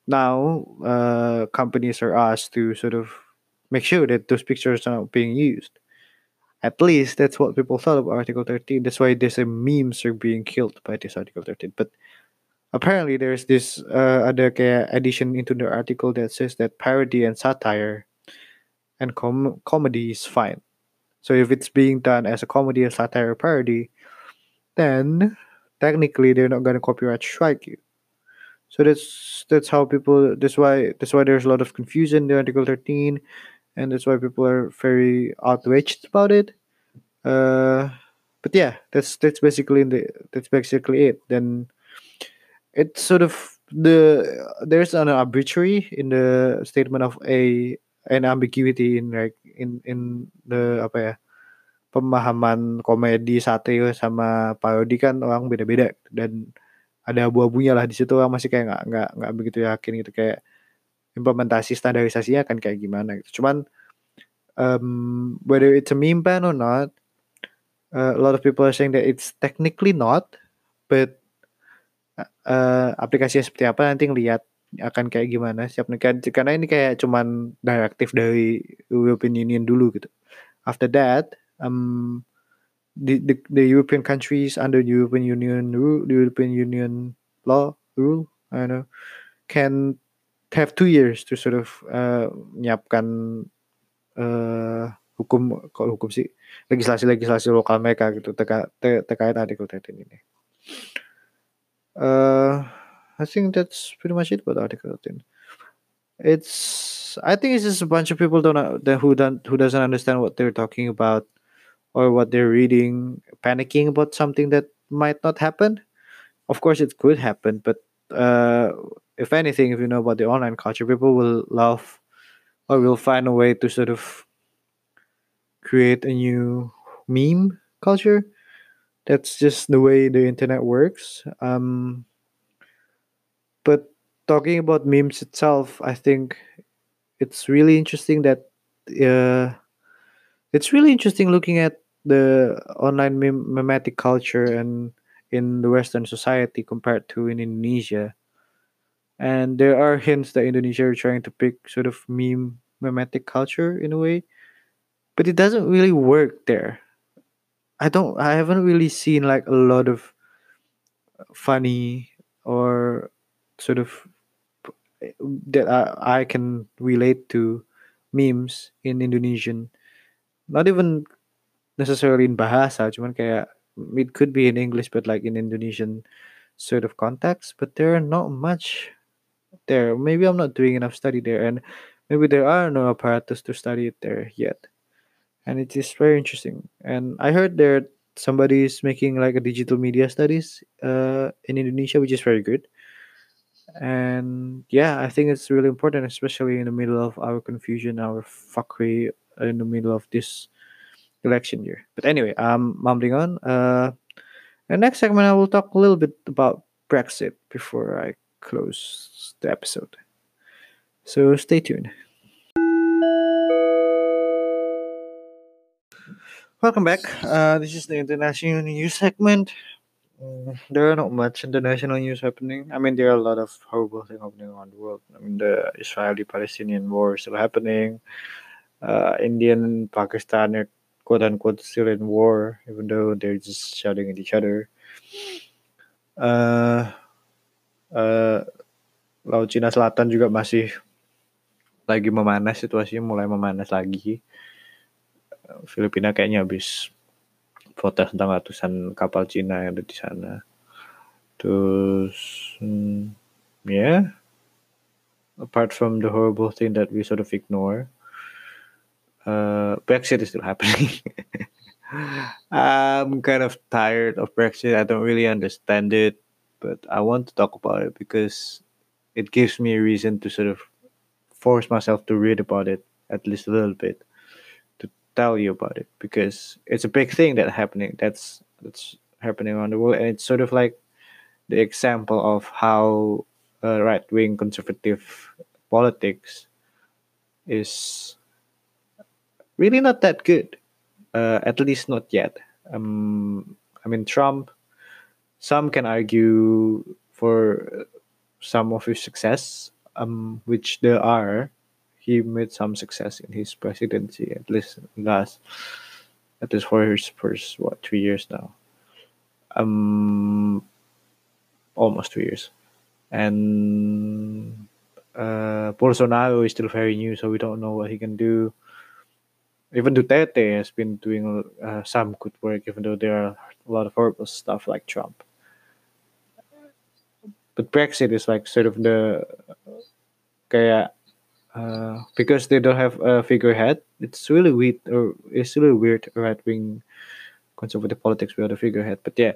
now 0.08 0.66
uh, 0.84 1.46
companies 1.54 2.02
are 2.02 2.16
asked 2.16 2.54
to 2.54 2.74
sort 2.76 2.94
of 2.94 3.12
make 3.72 3.84
sure 3.84 4.08
that 4.08 4.28
those 4.28 4.44
pictures 4.44 4.88
are 4.88 4.96
not 4.96 5.12
being 5.12 5.36
used. 5.36 5.72
At 6.62 6.82
least 6.82 7.18
that's 7.18 7.40
what 7.40 7.56
people 7.56 7.78
thought 7.78 7.98
of 7.98 8.08
article 8.10 8.44
13 8.44 8.84
that's 8.84 9.00
why 9.00 9.14
there's 9.14 9.38
a 9.38 9.46
memes 9.46 10.04
are 10.04 10.14
being 10.14 10.44
killed 10.44 10.80
by 10.84 10.98
this 10.98 11.16
article 11.16 11.42
13 11.42 11.72
but 11.78 11.90
apparently 12.74 13.16
there's 13.16 13.46
this 13.46 13.82
uh, 13.90 14.28
other 14.28 14.48
addition 14.92 15.36
into 15.36 15.54
the 15.54 15.70
article 15.70 16.12
that 16.14 16.32
says 16.32 16.56
that 16.56 16.78
parody 16.78 17.24
and 17.24 17.38
satire 17.38 18.06
and 19.00 19.16
com- 19.16 19.62
comedy 19.66 20.12
is 20.12 20.26
fine. 20.26 20.62
So 21.22 21.34
if 21.34 21.52
it's 21.52 21.70
being 21.70 22.00
done 22.00 22.26
as 22.26 22.44
a 22.44 22.46
comedy 22.46 22.84
or 22.84 22.90
satire 22.90 23.32
or 23.32 23.36
parody 23.36 23.90
then 24.76 25.38
technically 25.80 26.34
they're 26.34 26.50
not 26.50 26.64
gonna 26.64 26.80
copyright 26.80 27.24
strike 27.24 27.68
you. 27.68 27.78
So 28.70 28.84
that's 28.84 29.46
that's 29.50 29.68
how 29.68 29.86
people 29.86 30.36
that's 30.38 30.58
why 30.58 30.94
that's 31.00 31.14
why 31.14 31.24
there's 31.24 31.46
a 31.46 31.50
lot 31.50 31.62
of 31.62 31.74
confusion 31.74 32.24
in 32.24 32.28
the 32.28 32.38
article 32.38 32.66
13 32.66 33.20
and 33.80 33.96
that's 33.96 34.04
why 34.04 34.20
people 34.20 34.44
are 34.44 34.68
very 34.76 35.32
outraged 35.39 36.04
about 36.12 36.36
it. 36.36 36.52
Uh 37.24 37.96
but 38.44 38.52
yeah 38.52 38.76
that's 38.92 39.15
that's 39.15 39.39
basically 39.39 39.88
the 39.88 40.04
that's 40.36 40.52
basically 40.52 41.08
it. 41.08 41.24
Then 41.32 41.72
it's 42.76 43.00
sort 43.00 43.24
of 43.24 43.56
the 43.72 44.28
there's 44.68 44.92
an 44.92 45.08
arbitrary 45.08 45.88
in 45.96 46.12
the 46.12 46.60
statement 46.68 47.08
of 47.08 47.15
a 47.24 47.76
an 48.12 48.28
ambiguity 48.28 49.00
in 49.00 49.15
like 49.15 49.39
in 49.44 49.80
in 49.88 50.28
the 50.44 50.84
apa 50.84 50.98
ya 51.00 51.13
pemahaman 51.89 52.82
komedi 52.86 53.42
satire 53.42 53.94
sama 53.98 54.54
parodi 54.62 54.98
kan 55.02 55.22
orang 55.26 55.50
beda-beda. 55.50 55.94
Dan 56.10 56.54
ada 57.06 57.26
abu-abunya 57.26 57.74
lah 57.74 57.89
di 57.89 57.98
situ 57.98 58.13
orang 58.13 58.38
masih 58.38 58.50
kayak 58.54 58.70
nggak 58.70 58.84
nggak 58.86 59.10
nggak 59.18 59.34
begitu 59.34 59.58
yakin 59.65 59.94
gitu. 60.06 60.12
Kayak 60.13 60.39
implementasi 61.17 61.74
standarisasinya 61.74 62.45
akan 62.45 62.58
kayak 62.62 62.82
gimana 62.82 63.17
gitu. 63.22 63.41
Cuman 63.41 63.65
um, 64.60 65.39
whether 65.48 65.74
it's 65.74 65.93
a 65.93 65.98
meme 65.98 66.22
ban 66.22 66.45
or 66.45 66.54
not, 66.54 66.91
uh, 67.95 68.13
a 68.13 68.22
lot 68.22 68.36
of 68.36 68.43
people 68.43 68.65
are 68.65 68.76
saying 68.76 68.91
that 68.93 69.08
it's 69.08 69.34
technically 69.41 69.93
not, 69.93 70.38
but 70.91 71.22
uh, 72.45 72.93
aplikasinya 73.00 73.45
seperti 73.45 73.65
apa 73.65 73.89
nanti 73.89 74.06
ngelihat 74.10 74.43
akan 74.78 75.10
kayak 75.10 75.34
gimana 75.34 75.65
siap 75.65 75.89
nikah 75.89 76.13
karena 76.30 76.54
ini 76.54 76.69
kayak 76.69 77.02
cuman 77.02 77.58
direktif 77.65 78.13
dari 78.13 78.62
European 78.93 79.34
Union 79.34 79.65
dulu 79.65 79.89
gitu. 79.98 80.10
After 80.69 80.86
that, 80.93 81.34
um, 81.58 82.22
the, 82.93 83.17
the, 83.17 83.36
the 83.50 83.65
European 83.65 84.06
countries 84.06 84.62
under 84.62 84.78
European 84.78 85.26
Union 85.26 85.74
rule, 85.74 86.06
the 86.06 86.13
European 86.13 86.54
Union 86.54 87.17
law 87.50 87.74
rule, 87.98 88.30
I 88.54 88.67
don't 88.67 88.69
know, 88.69 88.86
can 89.50 89.98
have 90.54 90.74
two 90.74 90.88
years 90.88 91.24
to 91.26 91.36
sort 91.36 91.54
of 91.54 91.84
uh, 91.92 92.30
menyiapkan 92.58 93.06
uh, 94.18 94.90
hukum 95.20 95.70
kalau 95.76 96.00
hukum 96.00 96.10
sih 96.10 96.32
legislasi-legislasi 96.72 97.52
lokal 97.52 97.78
mereka 97.84 98.10
gitu 98.16 98.34
terkait 98.34 98.72
terkait 98.82 99.36
artikel 99.36 99.68
13 99.68 100.00
ini. 100.00 100.18
Uh, 102.00 102.64
I 103.20 103.26
think 103.28 103.52
that's 103.52 103.94
pretty 104.00 104.16
much 104.16 104.32
it 104.32 104.42
about 104.42 104.58
article 104.58 104.96
13. 104.96 105.22
It's 106.24 107.20
I 107.24 107.36
think 107.36 107.56
it's 107.56 107.68
just 107.68 107.84
a 107.84 107.90
bunch 107.90 108.12
of 108.12 108.18
people 108.18 108.42
don't 108.42 108.58
that 108.58 109.00
who 109.04 109.14
don't 109.14 109.44
who 109.44 109.60
doesn't 109.60 109.82
understand 109.82 110.24
what 110.24 110.40
they're 110.40 110.56
talking 110.56 110.88
about 110.88 111.28
or 111.94 112.12
what 112.12 112.32
they're 112.32 112.50
reading, 112.50 113.22
panicking 113.44 113.92
about 113.92 114.16
something 114.16 114.50
that 114.50 114.72
might 114.90 115.20
not 115.24 115.40
happen. 115.40 115.82
Of 116.48 116.62
course, 116.62 116.82
it 116.82 116.98
could 116.98 117.20
happen, 117.20 117.62
but 117.62 117.78
uh, 118.12 118.72
if 119.17 119.34
anything, 119.34 119.72
if 119.72 119.80
you 119.80 119.88
know 119.88 120.00
about 120.00 120.17
the 120.17 120.26
online 120.26 120.56
culture, 120.56 120.86
people 120.86 121.15
will 121.15 121.45
love 121.50 122.00
or 122.69 122.80
will 122.80 122.98
find 122.98 123.28
a 123.28 123.32
way 123.32 123.54
to 123.56 123.69
sort 123.69 123.89
of 123.89 124.26
create 125.63 126.06
a 126.06 126.13
new 126.13 126.72
meme 127.08 127.60
culture. 127.82 128.24
That's 129.08 129.38
just 129.39 129.69
the 129.72 129.82
way 129.82 130.10
the 130.10 130.28
internet 130.28 130.63
works. 130.63 131.24
Um, 131.41 132.06
but 133.63 133.91
talking 134.28 134.60
about 134.60 134.86
memes 134.86 135.22
itself, 135.22 135.82
I 135.84 135.93
think 135.93 136.38
it's 137.19 137.50
really 137.50 137.78
interesting 137.78 138.24
that 138.24 138.52
uh, 139.02 139.56
it's 140.54 140.74
really 140.74 140.91
interesting 140.91 141.32
looking 141.32 141.58
at 141.58 141.82
the 142.06 142.62
online 142.78 143.19
mem- 143.19 143.45
memetic 143.54 143.98
culture 143.98 144.45
and 144.45 144.91
in 145.32 145.62
the 145.62 145.70
Western 145.70 146.06
society 146.06 146.63
compared 146.63 147.08
to 147.10 147.28
in 147.28 147.39
Indonesia. 147.39 148.15
And 149.20 149.58
there 149.58 149.80
are 149.80 149.98
hints 149.98 150.32
that 150.34 150.48
Indonesia 150.48 150.86
are 150.86 150.96
trying 150.96 151.22
to 151.24 151.32
pick 151.32 151.68
sort 151.68 151.88
of 151.88 152.02
meme 152.08 152.60
memetic 152.82 153.26
culture 153.26 153.78
in 153.78 153.92
a 153.92 154.00
way, 154.00 154.24
but 155.15 155.28
it 155.28 155.36
doesn't 155.36 155.68
really 155.68 155.92
work 155.92 156.48
there. 156.48 156.80
I 157.80 157.89
don't. 157.89 158.20
I 158.20 158.36
haven't 158.36 158.63
really 158.63 158.89
seen 158.89 159.24
like 159.24 159.48
a 159.48 159.56
lot 159.56 159.88
of 159.88 160.13
funny 161.36 162.12
or 162.44 163.12
sort 163.60 163.80
of 163.80 164.08
that 165.52 165.68
I, 165.68 166.22
I 166.22 166.26
can 166.26 166.68
relate 166.80 167.28
to 167.30 167.63
memes 168.12 168.72
in 168.84 169.02
Indonesian. 169.02 169.70
Not 170.48 170.68
even 170.68 171.06
necessarily 171.78 172.26
in 172.26 172.36
bahasa, 172.36 172.92
cuman 172.92 173.15
kayak 173.15 173.48
it 173.96 174.13
could 174.13 174.34
be 174.34 174.48
in 174.48 174.58
English 174.58 174.89
but 174.89 175.08
like 175.08 175.24
in 175.24 175.38
Indonesian 175.38 176.04
sort 176.58 176.84
of 176.84 176.98
context, 176.98 177.56
but 177.58 177.76
there 177.76 177.96
are 177.96 178.04
not 178.04 178.30
much 178.30 178.92
there. 179.68 179.98
Maybe 179.98 180.26
I'm 180.26 180.38
not 180.38 180.54
doing 180.54 180.76
enough 180.76 180.96
study 180.96 181.22
there 181.22 181.46
and 181.46 181.62
maybe 182.10 182.28
there 182.28 182.48
are 182.48 182.70
no 182.70 182.89
apparatus 182.89 183.42
to 183.44 183.54
study 183.54 183.88
it 183.88 183.96
there 184.02 184.32
yet. 184.36 184.68
And 185.46 185.60
it 185.60 185.76
is 185.76 185.94
very 185.94 186.18
interesting. 186.18 186.68
And 186.84 187.15
I 187.20 187.32
heard 187.32 187.58
there 187.58 187.88
somebody 188.15 188.65
is 188.65 188.84
making 188.84 189.15
like 189.15 189.36
a 189.36 189.39
digital 189.39 189.78
media 189.78 190.10
studies 190.10 190.63
uh, 190.84 191.32
in 191.46 191.58
Indonesia, 191.58 192.00
which 192.00 192.12
is 192.12 192.22
very 192.22 192.42
good. 192.42 192.68
And 193.80 194.65
yeah, 194.70 195.00
I 195.00 195.10
think 195.10 195.30
it's 195.30 195.50
really 195.50 195.70
important, 195.70 196.06
especially 196.06 196.60
in 196.60 196.65
the 196.65 196.72
middle 196.72 197.02
of 197.02 197.18
our 197.20 197.39
confusion, 197.39 198.00
our 198.00 198.22
fuckery, 198.24 199.10
in 199.39 199.58
the 199.58 199.65
middle 199.65 199.96
of 199.96 200.08
this 200.12 200.50
election 201.24 201.64
year. 201.64 201.88
But 201.96 202.06
anyway, 202.06 202.34
I'm 202.38 202.82
mumbling 202.82 203.14
on. 203.14 203.38
Uh, 203.40 203.92
the 204.68 204.78
next 204.78 205.00
segment, 205.00 205.26
I 205.26 205.34
will 205.34 205.48
talk 205.48 205.74
a 205.74 205.80
little 205.80 205.98
bit 205.98 206.14
about 206.28 206.64
Brexit 206.90 207.34
before 207.50 208.00
I 208.00 208.14
close 208.42 209.34
the 209.42 209.50
episode. 209.50 209.96
So 211.04 211.36
stay 211.36 211.60
tuned. 211.60 211.90
Welcome 216.62 216.84
back. 216.84 217.00
Uh, 217.24 217.58
this 217.60 217.74
is 217.74 217.88
the 217.88 217.98
international 217.98 218.62
news 218.62 218.94
segment. 218.96 219.52
Mm, 220.22 220.60
there 220.70 220.92
are 220.92 220.96
not 220.96 221.12
much 221.12 221.44
international 221.46 221.98
news 221.98 222.20
happening. 222.20 222.70
I 222.74 222.80
mean, 222.80 222.96
there 222.96 223.08
are 223.08 223.16
a 223.16 223.22
lot 223.22 223.40
of 223.40 223.58
horrible 223.66 224.04
things 224.04 224.20
happening 224.20 224.50
around 224.50 224.74
the 224.74 224.78
world. 224.78 225.02
I 225.16 225.20
mean, 225.20 225.38
the 225.38 225.72
Israeli-Palestinian 225.80 226.90
war 226.90 227.16
is 227.16 227.22
still 227.22 227.38
happening. 227.38 228.02
Uh, 228.82 229.16
Indian 229.24 229.64
and 229.64 229.92
Pakistan 229.92 230.56
are 230.56 230.70
quote 231.10 231.26
unquote 231.26 231.58
still 231.65 231.89
in 231.89 232.06
war, 232.06 232.62
even 232.69 232.86
though 232.86 233.17
they're 233.17 233.41
just 233.41 233.74
shouting 233.74 234.13
at 234.13 234.22
each 234.22 234.38
other. 234.38 234.69
Uh, 236.13 236.93
uh, 237.89 238.45
Laut 239.26 239.50
Cina 239.50 239.74
Selatan 239.74 240.13
juga 240.13 240.30
masih 240.30 240.69
lagi 241.89 242.13
memanas 242.13 242.62
situasinya 242.62 243.02
mulai 243.02 243.26
memanas 243.26 243.74
lagi. 243.74 244.22
Filipina 245.65 246.13
kayaknya 246.13 246.45
habis 246.45 246.93
protes 247.74 248.13
tentang 248.13 248.30
ratusan 248.30 248.93
kapal 248.93 249.26
Cina 249.26 249.65
yang 249.65 249.74
ada 249.74 249.82
di 249.82 249.95
sana. 249.98 250.34
Terus, 251.41 252.13
hmm, 252.62 253.17
yeah, 253.65 254.13
apart 255.41 255.74
from 255.74 256.06
the 256.06 256.13
horrible 256.13 256.54
thing 256.54 256.78
that 256.78 256.93
we 256.93 257.02
sort 257.02 257.17
of 257.17 257.34
ignore, 257.34 257.89
uh, 259.30 259.76
Brexit 259.86 260.22
is 260.22 260.30
still 260.30 260.42
happening. 260.42 260.89
I'm 262.52 263.22
kind 263.22 263.44
of 263.44 263.58
tired 263.70 264.18
of 264.18 264.34
Brexit. 264.36 264.76
I 264.76 264.84
don't 264.84 265.02
really 265.02 265.28
understand 265.28 265.94
it, 265.94 266.22
but 266.60 266.86
I 266.89 267.02
want 267.02 267.28
to 267.28 267.36
talk 267.36 267.56
about 267.56 267.84
it 267.84 267.98
because 267.98 268.62
it 269.15 269.32
gives 269.32 269.60
me 269.60 269.76
a 269.76 269.82
reason 269.82 270.20
to 270.22 270.30
sort 270.30 270.48
of 270.48 270.60
force 271.34 271.70
myself 271.70 272.06
to 272.08 272.15
read 272.15 272.39
about 272.39 272.68
it 272.68 272.86
at 273.10 273.26
least 273.26 273.48
a 273.48 273.52
little 273.52 273.74
bit 273.74 274.04
to 274.80 274.89
tell 275.15 275.38
you 275.38 275.52
about 275.52 275.78
it 275.78 275.88
because 276.00 276.58
it's 276.65 276.84
a 276.84 276.89
big 277.00 277.12
thing 277.12 277.36
that 277.36 277.50
happening 277.50 277.96
that's 277.98 278.44
that's 278.62 278.98
happening 279.20 279.56
around 279.56 279.72
the 279.72 279.80
world 279.80 279.96
and 279.96 280.06
it's 280.06 280.24
sort 280.24 280.42
of 280.42 280.52
like 280.52 280.78
the 281.48 281.60
example 281.60 282.20
of 282.36 282.44
how 282.54 283.26
uh, 283.63 283.82
right-wing 283.82 284.36
conservative 284.36 285.32
politics 285.72 286.48
is 287.48 288.19
really 289.60 289.82
not 289.84 290.00
that 290.02 290.24
good 290.24 290.56
uh, 291.13 291.39
at 291.43 291.60
least 291.60 291.89
not 291.89 292.08
yet. 292.10 292.38
Um, 292.72 293.56
i 293.84 293.89
mean 293.89 294.06
trump 294.06 294.52
some 295.39 295.69
can 295.72 295.86
argue 295.86 296.84
for 297.13 297.88
some 298.39 298.74
of 298.74 298.86
his 298.86 299.02
success 299.02 299.72
um, 299.95 300.41
which 300.45 300.80
there 300.82 301.02
are. 301.02 301.52
He 302.00 302.22
made 302.22 302.52
some 302.52 302.76
success 302.76 303.19
in 303.19 303.32
his 303.32 303.54
presidency 303.54 304.32
at 304.32 304.50
least 304.50 304.80
last 304.98 305.39
at 306.41 306.54
least 306.54 306.65
for 306.65 306.84
his 306.84 307.08
first 307.08 307.60
what 307.60 307.84
three 307.84 308.02
years 308.02 308.28
now. 308.32 308.54
Um 309.56 310.63
almost 311.76 312.12
two 312.12 312.22
years. 312.22 312.50
And 313.12 314.67
uh, 315.15 315.74
Bolsonaro 315.74 316.45
is 316.45 316.52
still 316.52 316.69
very 316.69 316.95
new 316.95 317.15
so 317.15 317.30
we 317.30 317.38
don't 317.38 317.60
know 317.60 317.72
what 317.72 317.89
he 317.91 317.98
can 317.98 318.15
do 318.15 318.54
even 319.74 319.94
Duterte 319.94 320.58
has 320.58 320.72
been 320.72 320.96
doing 320.98 321.44
uh, 321.64 321.84
some 321.84 322.16
good 322.20 322.34
work 322.42 322.64
even 322.68 322.84
though 322.84 322.96
there 322.96 323.16
are 323.16 323.38
a 323.68 323.72
lot 323.72 323.86
of 323.86 323.94
horrible 323.94 324.26
stuff 324.26 324.68
like 324.68 324.86
Trump 324.86 325.24
but 327.60 327.72
Brexit 327.74 328.14
is 328.14 328.30
like 328.30 328.48
sort 328.48 328.66
of 328.66 328.82
the 328.82 329.28
kayak 330.48 330.96
uh, 331.56 332.00
because 332.16 332.48
they 332.48 332.60
don't 332.60 332.80
have 332.80 333.00
a 333.02 333.22
figurehead. 333.22 333.82
It's 334.00 334.30
really 334.30 334.54
weird, 334.54 334.80
or 334.88 335.12
it's 335.30 335.58
really 335.58 335.74
weird 335.74 336.08
right 336.16 336.40
wing 336.46 336.82
conservative 337.58 338.02
politics 338.02 338.38
without 338.38 338.54
a 338.54 338.56
figurehead. 338.56 339.00
But 339.04 339.20
yeah, 339.20 339.34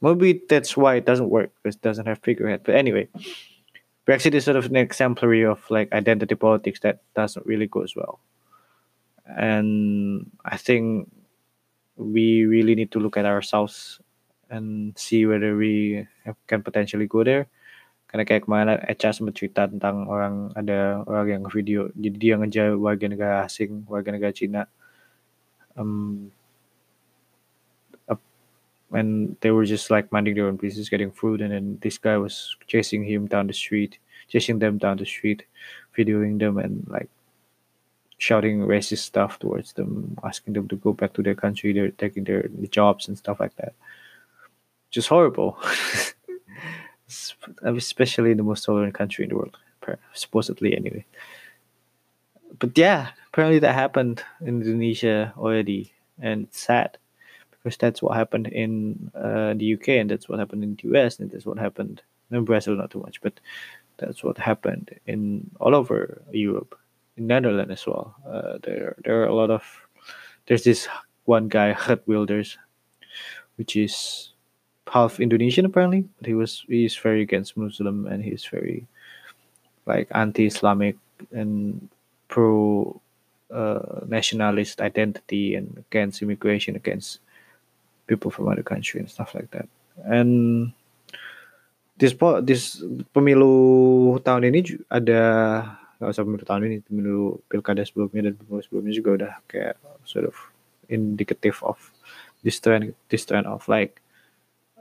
maybe 0.00 0.40
that's 0.48 0.74
why 0.74 0.94
it 0.94 1.04
doesn't 1.04 1.28
work 1.28 1.50
because 1.62 1.76
it 1.76 1.82
doesn't 1.82 2.06
have 2.06 2.24
figurehead. 2.24 2.62
But 2.64 2.76
anyway, 2.76 3.08
Brexit 4.08 4.32
is 4.32 4.44
sort 4.44 4.56
of 4.56 4.66
an 4.66 4.76
exemplary 4.76 5.44
of 5.44 5.60
like 5.68 5.92
identity 5.92 6.34
politics 6.34 6.80
that 6.80 7.02
doesn't 7.14 7.44
really 7.44 7.66
go 7.66 7.82
as 7.82 7.94
well. 7.94 8.20
And 9.26 10.30
I 10.44 10.56
think 10.56 11.10
we 11.96 12.44
really 12.44 12.74
need 12.74 12.92
to 12.92 13.00
look 13.00 13.16
at 13.16 13.26
ourselves 13.26 13.98
and 14.50 14.96
see 14.96 15.26
whether 15.26 15.56
we 15.56 16.06
have, 16.24 16.36
can 16.46 16.62
potentially 16.62 17.06
go 17.06 17.24
there. 17.24 17.50
Karena 18.06 18.22
kayak 18.22 18.46
kemarin 18.46 18.78
Echa 18.86 19.10
sempat 19.10 19.34
cerita 19.34 19.66
tentang 19.66 20.06
orang 20.06 20.54
ada 20.54 21.02
orang 21.10 21.26
yang 21.26 21.44
video 21.50 21.90
jadi 21.98 22.16
dia 22.16 22.34
ngejar 22.38 22.78
warga 22.78 23.10
negara 23.10 23.42
asing 23.42 23.82
warga 23.90 24.14
negara 24.14 24.30
Cina. 24.30 24.70
Um, 25.74 26.30
and 28.92 29.36
they 29.40 29.50
were 29.50 29.64
just 29.64 29.90
like 29.90 30.10
minding 30.12 30.34
their 30.34 30.46
own 30.46 30.56
business 30.56 30.88
getting 30.88 31.10
food 31.10 31.40
and 31.40 31.52
then 31.52 31.78
this 31.82 31.98
guy 31.98 32.16
was 32.16 32.56
chasing 32.66 33.04
him 33.04 33.26
down 33.26 33.46
the 33.46 33.52
street 33.52 33.98
chasing 34.28 34.58
them 34.58 34.78
down 34.78 34.96
the 34.96 35.04
street 35.04 35.44
videoing 35.96 36.38
them 36.38 36.58
and 36.58 36.86
like 36.88 37.08
shouting 38.18 38.60
racist 38.60 38.98
stuff 38.98 39.38
towards 39.38 39.74
them 39.74 40.16
asking 40.24 40.54
them 40.54 40.68
to 40.68 40.76
go 40.76 40.92
back 40.92 41.12
to 41.12 41.22
their 41.22 41.34
country 41.34 41.72
they're 41.72 41.90
taking 41.90 42.24
their 42.24 42.48
jobs 42.70 43.08
and 43.08 43.18
stuff 43.18 43.40
like 43.40 43.54
that. 43.56 43.74
Just 44.90 45.08
horrible. 45.08 45.58
Especially 47.62 48.34
the 48.34 48.42
most 48.42 48.64
tolerant 48.64 48.94
country 48.94 49.24
in 49.24 49.30
the 49.30 49.36
world, 49.36 49.56
supposedly 50.12 50.76
anyway. 50.76 51.04
But 52.58 52.76
yeah, 52.76 53.10
apparently 53.28 53.58
that 53.60 53.74
happened 53.74 54.24
in 54.40 54.62
Indonesia 54.62 55.32
already, 55.36 55.92
and 56.18 56.44
it's 56.44 56.60
sad 56.60 56.98
because 57.50 57.76
that's 57.76 58.00
what 58.02 58.16
happened 58.16 58.46
in 58.48 59.10
uh, 59.14 59.54
the 59.54 59.74
UK, 59.74 59.88
and 60.00 60.10
that's 60.10 60.28
what 60.28 60.38
happened 60.38 60.64
in 60.64 60.74
the 60.74 60.88
US, 60.98 61.18
and 61.18 61.30
that's 61.30 61.44
what 61.44 61.58
happened 61.58 62.02
in 62.30 62.44
Brazil, 62.44 62.74
not 62.74 62.90
too 62.90 63.00
much, 63.00 63.20
but 63.20 63.38
that's 63.98 64.24
what 64.24 64.38
happened 64.38 64.98
in 65.06 65.50
all 65.60 65.74
over 65.74 66.22
Europe, 66.32 66.78
in 67.16 67.26
Netherlands 67.26 67.72
as 67.72 67.86
well. 67.86 68.14
Uh, 68.26 68.58
there, 68.62 68.96
there 69.04 69.22
are 69.22 69.26
a 69.26 69.34
lot 69.34 69.50
of. 69.50 69.64
There's 70.46 70.64
this 70.64 70.86
one 71.24 71.48
guy, 71.48 71.74
Geert 71.74 72.06
Wilders, 72.06 72.56
which 73.56 73.76
is 73.76 74.30
half 74.86 75.18
Indonesian 75.18 75.66
apparently, 75.66 76.04
but 76.18 76.26
he 76.26 76.34
was 76.34 76.64
he's 76.68 76.96
very 76.96 77.22
against 77.22 77.56
Muslim 77.56 78.06
and 78.06 78.22
he's 78.22 78.44
very 78.44 78.86
like 79.86 80.08
anti-Islamic 80.14 80.96
and 81.32 81.88
pro 82.28 83.00
uh, 83.50 84.00
nationalist 84.06 84.80
identity 84.80 85.54
and 85.54 85.78
against 85.78 86.22
immigration 86.22 86.76
against 86.76 87.20
people 88.06 88.30
from 88.30 88.48
other 88.48 88.62
country 88.62 89.00
and 89.00 89.10
stuff 89.10 89.34
like 89.34 89.50
that. 89.50 89.68
And 90.04 90.72
this 91.98 92.14
this 92.42 92.82
pemilu 93.14 94.20
tahun 94.22 94.52
ini 94.52 94.60
ada 94.92 95.22
nggak 95.96 96.12
usah 96.12 96.24
pemilu 96.24 96.44
tahun 96.44 96.62
ini 96.68 96.78
pemilu 96.84 97.40
pilkada 97.48 97.82
sebelumnya 97.84 98.28
dan 98.30 98.34
pemilu 98.36 98.60
sebelumnya 98.60 98.92
juga 98.92 99.10
udah 99.16 99.32
kayak 99.48 99.76
sort 100.04 100.28
of 100.28 100.36
indicative 100.92 101.56
of 101.64 101.80
this 102.44 102.60
trend 102.60 102.92
this 103.08 103.24
trend 103.24 103.48
of 103.48 103.64
like 103.66 104.04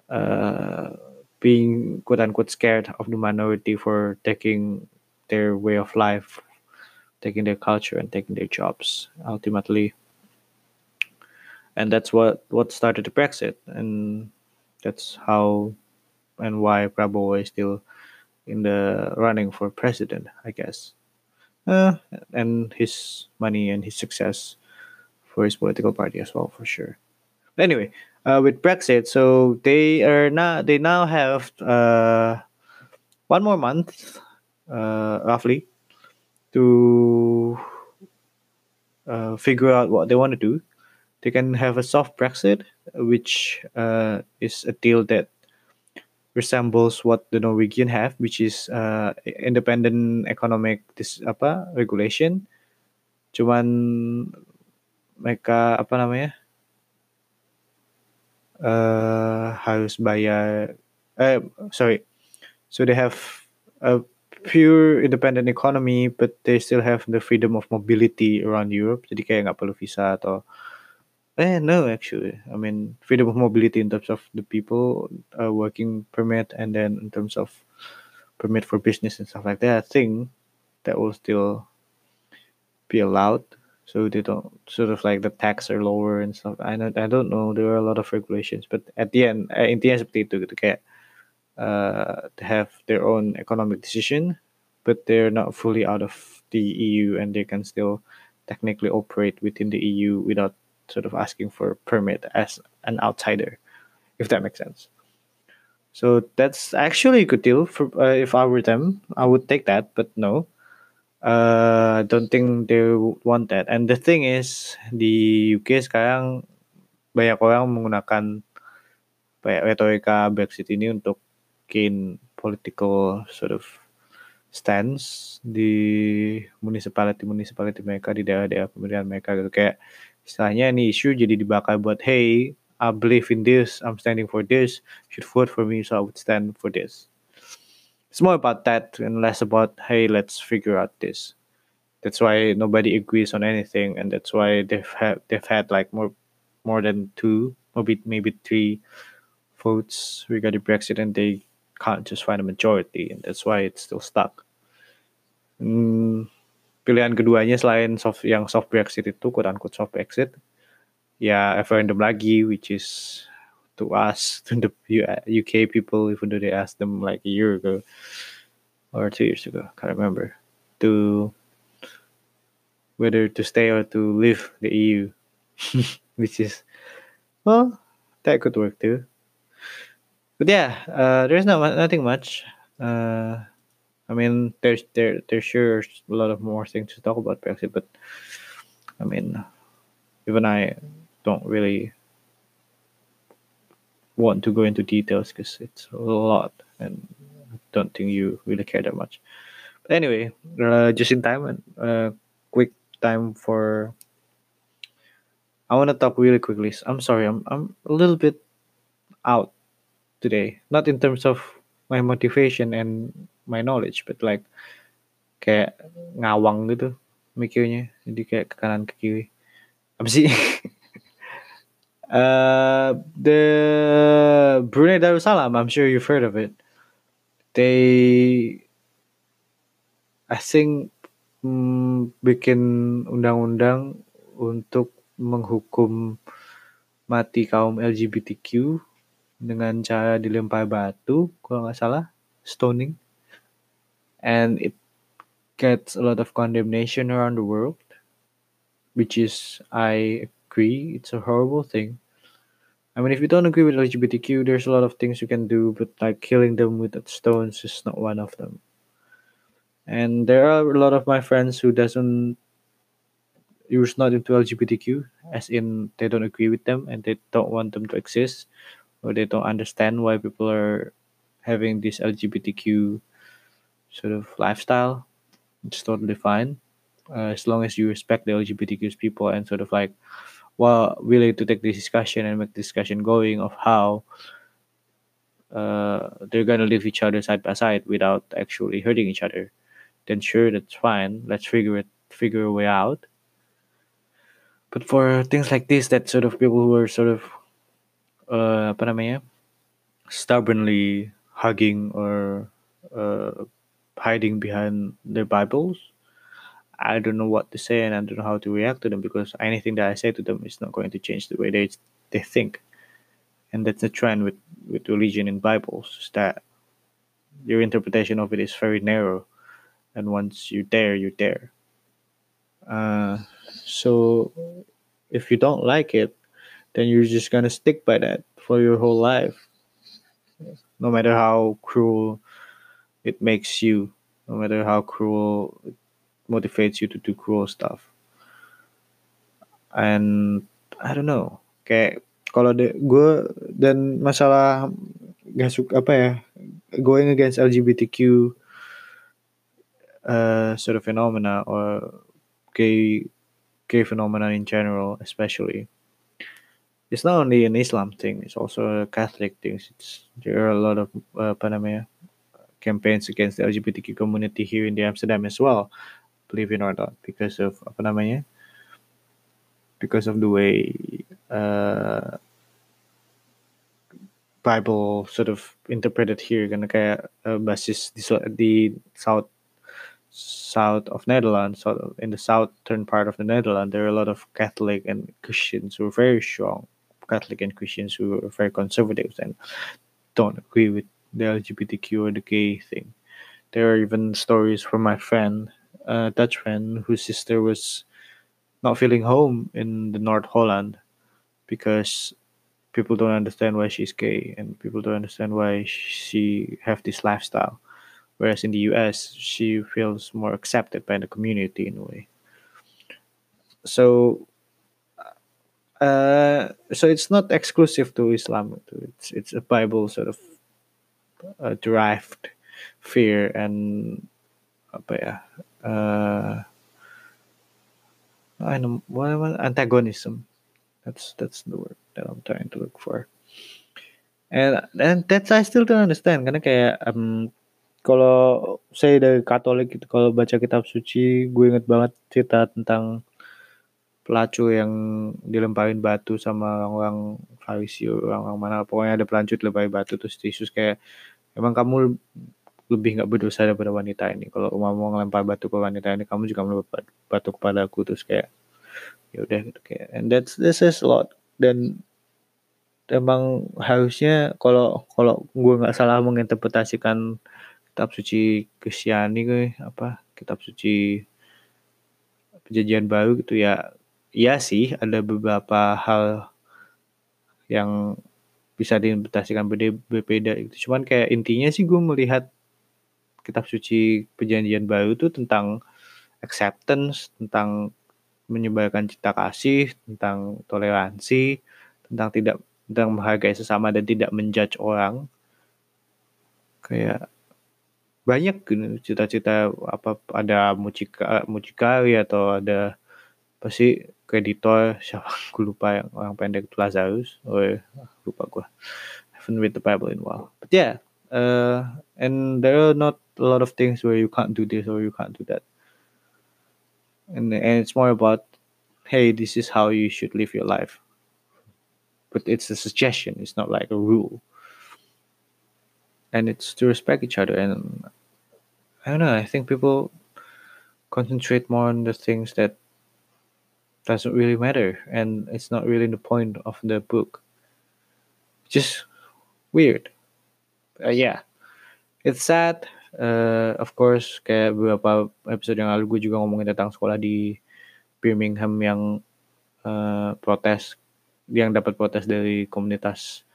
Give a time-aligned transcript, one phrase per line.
[0.10, 0.93] uh,
[1.39, 4.88] being quote unquote scared of the minority for taking
[5.30, 6.41] their way of life,
[7.21, 9.93] taking their culture, and taking their jobs ultimately.
[11.75, 14.32] And that's what what started the Brexit, and
[14.84, 15.73] that's how
[16.39, 17.82] and why Prabowo is still
[18.47, 20.93] in the running for president, I guess.
[21.67, 21.95] Uh,
[22.34, 24.56] and his money and his success
[25.23, 26.97] for his political party as well, for sure.
[27.56, 27.91] But anyway,
[28.25, 29.08] uh, with Brexit.
[29.08, 32.41] So they are now they now have uh,
[33.28, 34.17] one more month,
[34.69, 35.67] uh, roughly,
[36.54, 37.58] to
[39.08, 40.62] uh, figure out what they want to do.
[41.21, 45.30] They can have a soft Brexit, which uh, is a deal that
[46.36, 52.43] resembles what the Norwegian have, which is uh, independent economic this apa regulation.
[53.32, 53.65] Cuman
[55.15, 56.32] mereka apa namanya?
[58.63, 60.76] uh, harus bayar
[61.19, 61.43] uh,
[61.76, 62.08] sorry
[62.71, 63.15] so they have
[63.84, 64.00] a
[64.45, 69.10] pure independent economy, but they still have the freedom of mobility around Europe.
[69.10, 70.45] Jadi kayak nggak perlu visa atau
[71.38, 72.39] eh no actually.
[72.52, 77.00] I mean freedom of mobility in terms of the people uh, working permit and then
[77.02, 77.52] in terms of
[78.38, 79.78] permit for business and stuff like that.
[79.78, 80.30] I think
[80.84, 81.67] that will still
[82.88, 83.43] be allowed.
[83.86, 86.56] So they don't sort of like the tax are lower and stuff.
[86.60, 87.54] I don't, I don't know.
[87.54, 90.58] There are a lot of regulations, but at the end, eh, intinya seperti itu gitu
[91.58, 94.38] uh, to have their own economic decision,
[94.84, 96.13] but they're not fully out of
[96.50, 98.02] the EU and they can still
[98.48, 100.56] technically operate within the EU without
[100.88, 103.58] sort of asking for a permit as an outsider,
[104.19, 104.89] if that makes sense.
[105.95, 109.65] So that's actually a good deal for uh, if I were them, I would take
[109.65, 109.95] that.
[109.95, 110.48] But no,
[111.24, 113.71] uh, don't think they would want that.
[113.71, 116.43] And the thing is di UK sekarang
[117.15, 118.43] banyak orang menggunakan
[119.39, 121.21] retorika Brexit ini untuk
[121.71, 123.63] gain political sort of
[124.52, 129.76] stance di municipality municipality mereka di daerah-daerah pemilihan mereka gitu kayak
[130.25, 134.81] istilahnya ini isu jadi dibakar buat hey I believe in this I'm standing for this
[135.07, 137.07] you should vote for me so I would stand for this.
[138.09, 141.38] It's more about that and less about hey let's figure out this.
[142.03, 146.11] That's why nobody agrees on anything and that's why they've had they've had like more
[146.65, 148.81] more than two maybe maybe three
[149.61, 151.45] votes regarding Brexit and they
[151.79, 154.45] can't just find a majority and that's why it's still stuck.
[155.59, 156.23] Hmm,
[156.86, 160.38] pilihan keduanya selain soft yang soft Brexit itu quote unquote soft Brexit
[161.17, 162.86] ya referendum lagi which is
[163.76, 164.71] to us to the
[165.26, 167.82] UK people even though they asked them like a year ago
[168.93, 170.38] or two years ago can't remember
[170.80, 171.34] to
[172.95, 175.12] whether to stay or to leave the EU
[176.21, 176.63] which is
[177.43, 177.74] well
[178.24, 179.04] that could work too.
[180.38, 182.45] But yeah uh, there's not nothing much
[182.80, 183.43] uh,
[184.10, 187.72] I mean there's there there's sure a lot of more things to talk about Brexit
[187.72, 187.88] but
[189.00, 189.44] I mean
[190.28, 190.78] even I
[191.24, 191.94] don't really
[194.15, 197.08] want to go into details because it's a lot and
[197.54, 199.22] I don't think you really care that much.
[199.84, 202.12] But anyway, uh, just in time and uh,
[202.52, 203.94] quick time for.
[205.70, 206.74] I want to talk really quickly.
[206.86, 208.41] I'm sorry, I'm I'm a little bit
[209.26, 209.52] out
[210.22, 210.62] today.
[210.70, 211.41] Not in terms of
[211.89, 214.43] my motivation and my knowledge, but like
[215.41, 215.77] kayak
[216.17, 216.97] ngawang gitu
[217.38, 217.91] mikirnya.
[218.08, 219.25] Jadi kayak ke kanan ke kiri.
[220.01, 220.27] Apa sih?
[222.10, 223.41] Uh, the
[224.67, 226.51] Brunei Darussalam, I'm sure you've heard of it.
[227.55, 228.67] They,
[230.27, 230.91] I think,
[231.39, 232.60] mm, bikin
[233.08, 234.03] undang-undang
[234.36, 236.19] untuk menghukum
[237.08, 238.79] mati kaum LGBTQ
[239.39, 242.12] dengan cara dilempar batu, kalau nggak salah,
[242.43, 242.99] stoning.
[244.25, 244.73] And it
[245.57, 247.77] gets a lot of condemnation around the world,
[248.95, 251.99] which is I agree it's a horrible thing.
[252.95, 255.47] I mean, if you don't agree with LGBTQ, there's a lot of things you can
[255.47, 258.61] do, but like killing them with stones is not one of them.
[259.88, 262.38] And there are a lot of my friends who doesn't
[263.69, 267.73] who's not into LGBTQ, as in they don't agree with them and they don't want
[267.73, 268.47] them to exist,
[269.03, 270.93] or they don't understand why people are
[271.41, 273.01] having this LGBTQ
[273.95, 275.08] sort of lifestyle.
[275.65, 276.60] It's totally fine,
[277.10, 279.93] uh, as long as you respect the LGBTQ people and sort of like
[280.58, 284.03] well willing to take this discussion and make discussion going of how
[285.55, 289.51] uh, they're gonna live each other side by side without actually hurting each other,
[290.08, 291.23] then sure that's fine.
[291.25, 293.05] Let's figure it figure a way out.
[294.71, 297.23] But for things like this, that sort of people who are sort of
[298.27, 298.73] uh,
[300.10, 302.49] stubbornly hugging or
[302.95, 303.45] uh,
[303.97, 305.77] hiding behind their Bibles,
[306.79, 309.01] I don't know what to say and I don't know how to react to them
[309.01, 311.69] because anything that I say to them is not going to change the way they
[312.12, 312.62] they think.
[313.53, 314.36] And that's the trend with,
[314.67, 316.43] with religion in Bibles, is that
[317.45, 319.26] your interpretation of it is very narrow.
[319.95, 321.53] And once you're there, you're there.
[322.70, 323.20] Uh,
[323.63, 324.34] so
[325.09, 326.17] if you don't like it,
[326.74, 329.47] then you're just gonna stick by that for your whole life.
[330.80, 332.20] No matter how cruel
[333.06, 333.93] it makes you,
[334.28, 335.78] no matter how cruel it
[336.28, 337.88] motivates you to do cruel stuff.
[339.72, 340.47] And
[340.82, 343.10] I don't know kayak kalau gue
[343.58, 344.70] dan masalah
[345.34, 346.10] gak suka apa ya
[346.80, 348.32] going against LGBTQ
[350.06, 351.82] uh, sort of phenomena or
[352.53, 353.03] gay
[353.66, 355.66] gay phenomena in general especially
[356.93, 360.62] it's not only an Islam thing it's also a Catholic thing it's there are a
[360.62, 360.88] lot of
[361.18, 361.89] uh, apa namanya
[362.66, 365.70] campaigns against the LGBTQ community here in the Amsterdam as well,
[366.28, 368.26] believe it or not, because of apa namanya,
[369.78, 370.74] because of the way
[371.30, 372.18] uh,
[374.41, 378.01] Bible sort of interpreted here karena kayak uh, basis di,
[378.34, 378.53] di
[378.97, 379.30] South
[380.16, 383.99] south of Netherlands, sort of in the southern part of the Netherlands, there are a
[383.99, 386.68] lot of Catholic and Christians who are very strong,
[387.09, 389.36] Catholic and Christians who are very conservative and
[390.16, 392.93] don't agree with the LGBTQ or the gay thing.
[393.51, 395.49] There are even stories from my friend,
[395.86, 397.86] a Dutch friend, whose sister was
[398.63, 400.78] not feeling home in the North Holland
[401.47, 402.13] because
[402.74, 407.59] people don't understand why she's gay and people don't understand why she have this lifestyle.
[408.18, 412.07] Whereas in the US she feels more accepted by the community in a way.
[413.66, 414.28] So
[415.82, 418.61] uh, so it's not exclusive to Islam.
[418.72, 420.18] It's it's a Bible sort of
[421.39, 422.30] uh, derived
[422.80, 424.01] fear and
[424.76, 425.13] apa ya
[425.65, 426.43] uh,
[428.39, 430.28] I know what antagonism.
[430.84, 433.07] That's that's the word that I'm trying to look for.
[434.30, 436.28] And and that's I still don't understand.
[436.28, 437.32] Karena kayak um,
[437.82, 443.05] kalau saya dari Katolik gitu kalau baca kitab suci gue inget banget cerita tentang
[444.05, 444.69] pelacu yang
[445.26, 450.78] dilemparin batu sama orang Farisi orang-orang mana pokoknya ada pelancur dilemparin batu terus Yesus kayak
[451.36, 451.99] emang kamu
[452.65, 454.31] lebih nggak berdosa daripada wanita ini.
[454.33, 456.81] Kalau mau ngelempar batu ke wanita ini kamu juga melempar
[457.11, 457.86] batu kepada aku.
[457.86, 458.27] Terus kayak
[459.13, 461.13] ya udah gitu kayak and that's this is a lot.
[461.38, 461.83] Dan
[462.89, 467.17] emang harusnya kalau kalau gue nggak salah menginterpretasikan
[467.73, 471.01] kitab suci Kristiani gue apa kitab suci
[472.45, 473.73] perjanjian baru gitu ya
[474.13, 476.29] iya sih ada beberapa hal
[477.49, 477.97] yang
[478.56, 479.45] bisa diinterpretasikan
[479.91, 480.68] berbeda gitu.
[480.68, 482.32] Cuman kayak intinya sih gue melihat
[483.26, 485.60] kitab suci perjanjian baru itu tentang
[486.22, 487.74] acceptance tentang
[488.30, 491.41] menyebarkan cinta kasih tentang toleransi
[491.86, 492.36] tentang tidak
[492.66, 495.06] tentang menghargai sesama dan tidak menjudge orang.
[496.66, 497.14] Kayak
[498.06, 502.78] banyak gitu cita-cita apa ada mucika mucikari atau ada
[503.41, 507.18] apa sih kreditor siapa aku lupa yang orang pendek itu Lazarus.
[507.26, 507.62] Ya,
[508.06, 508.45] lupa gue
[509.14, 510.32] haven't read the Bible in a while.
[510.39, 510.78] But yeah
[511.12, 511.66] uh,
[511.97, 514.91] and there are not a lot of things where you can't do this or you
[514.91, 515.43] can't do that.
[517.14, 518.26] And and it's more about
[518.86, 520.80] hey this is how you should live your life.
[522.10, 523.18] But it's a suggestion.
[523.20, 524.22] It's not like a rule.
[526.14, 527.36] And it's to respect each other.
[527.36, 527.89] And
[528.86, 529.91] i don't know i think people
[530.91, 532.56] concentrate more on the things that
[533.86, 537.21] doesn't really matter and it's not really the point of the book.
[538.49, 538.86] Just
[539.53, 539.89] weird.
[540.83, 541.21] Uh, yeah.
[542.03, 542.67] It's sad.
[542.95, 547.36] Uh, of course kayak beberapa episode yang lalu gue juga ngomongin tentang sekolah di
[547.99, 548.81] Birmingham yang
[549.67, 550.79] uh, protes
[551.27, 553.25] yang dapat protes dari komunitas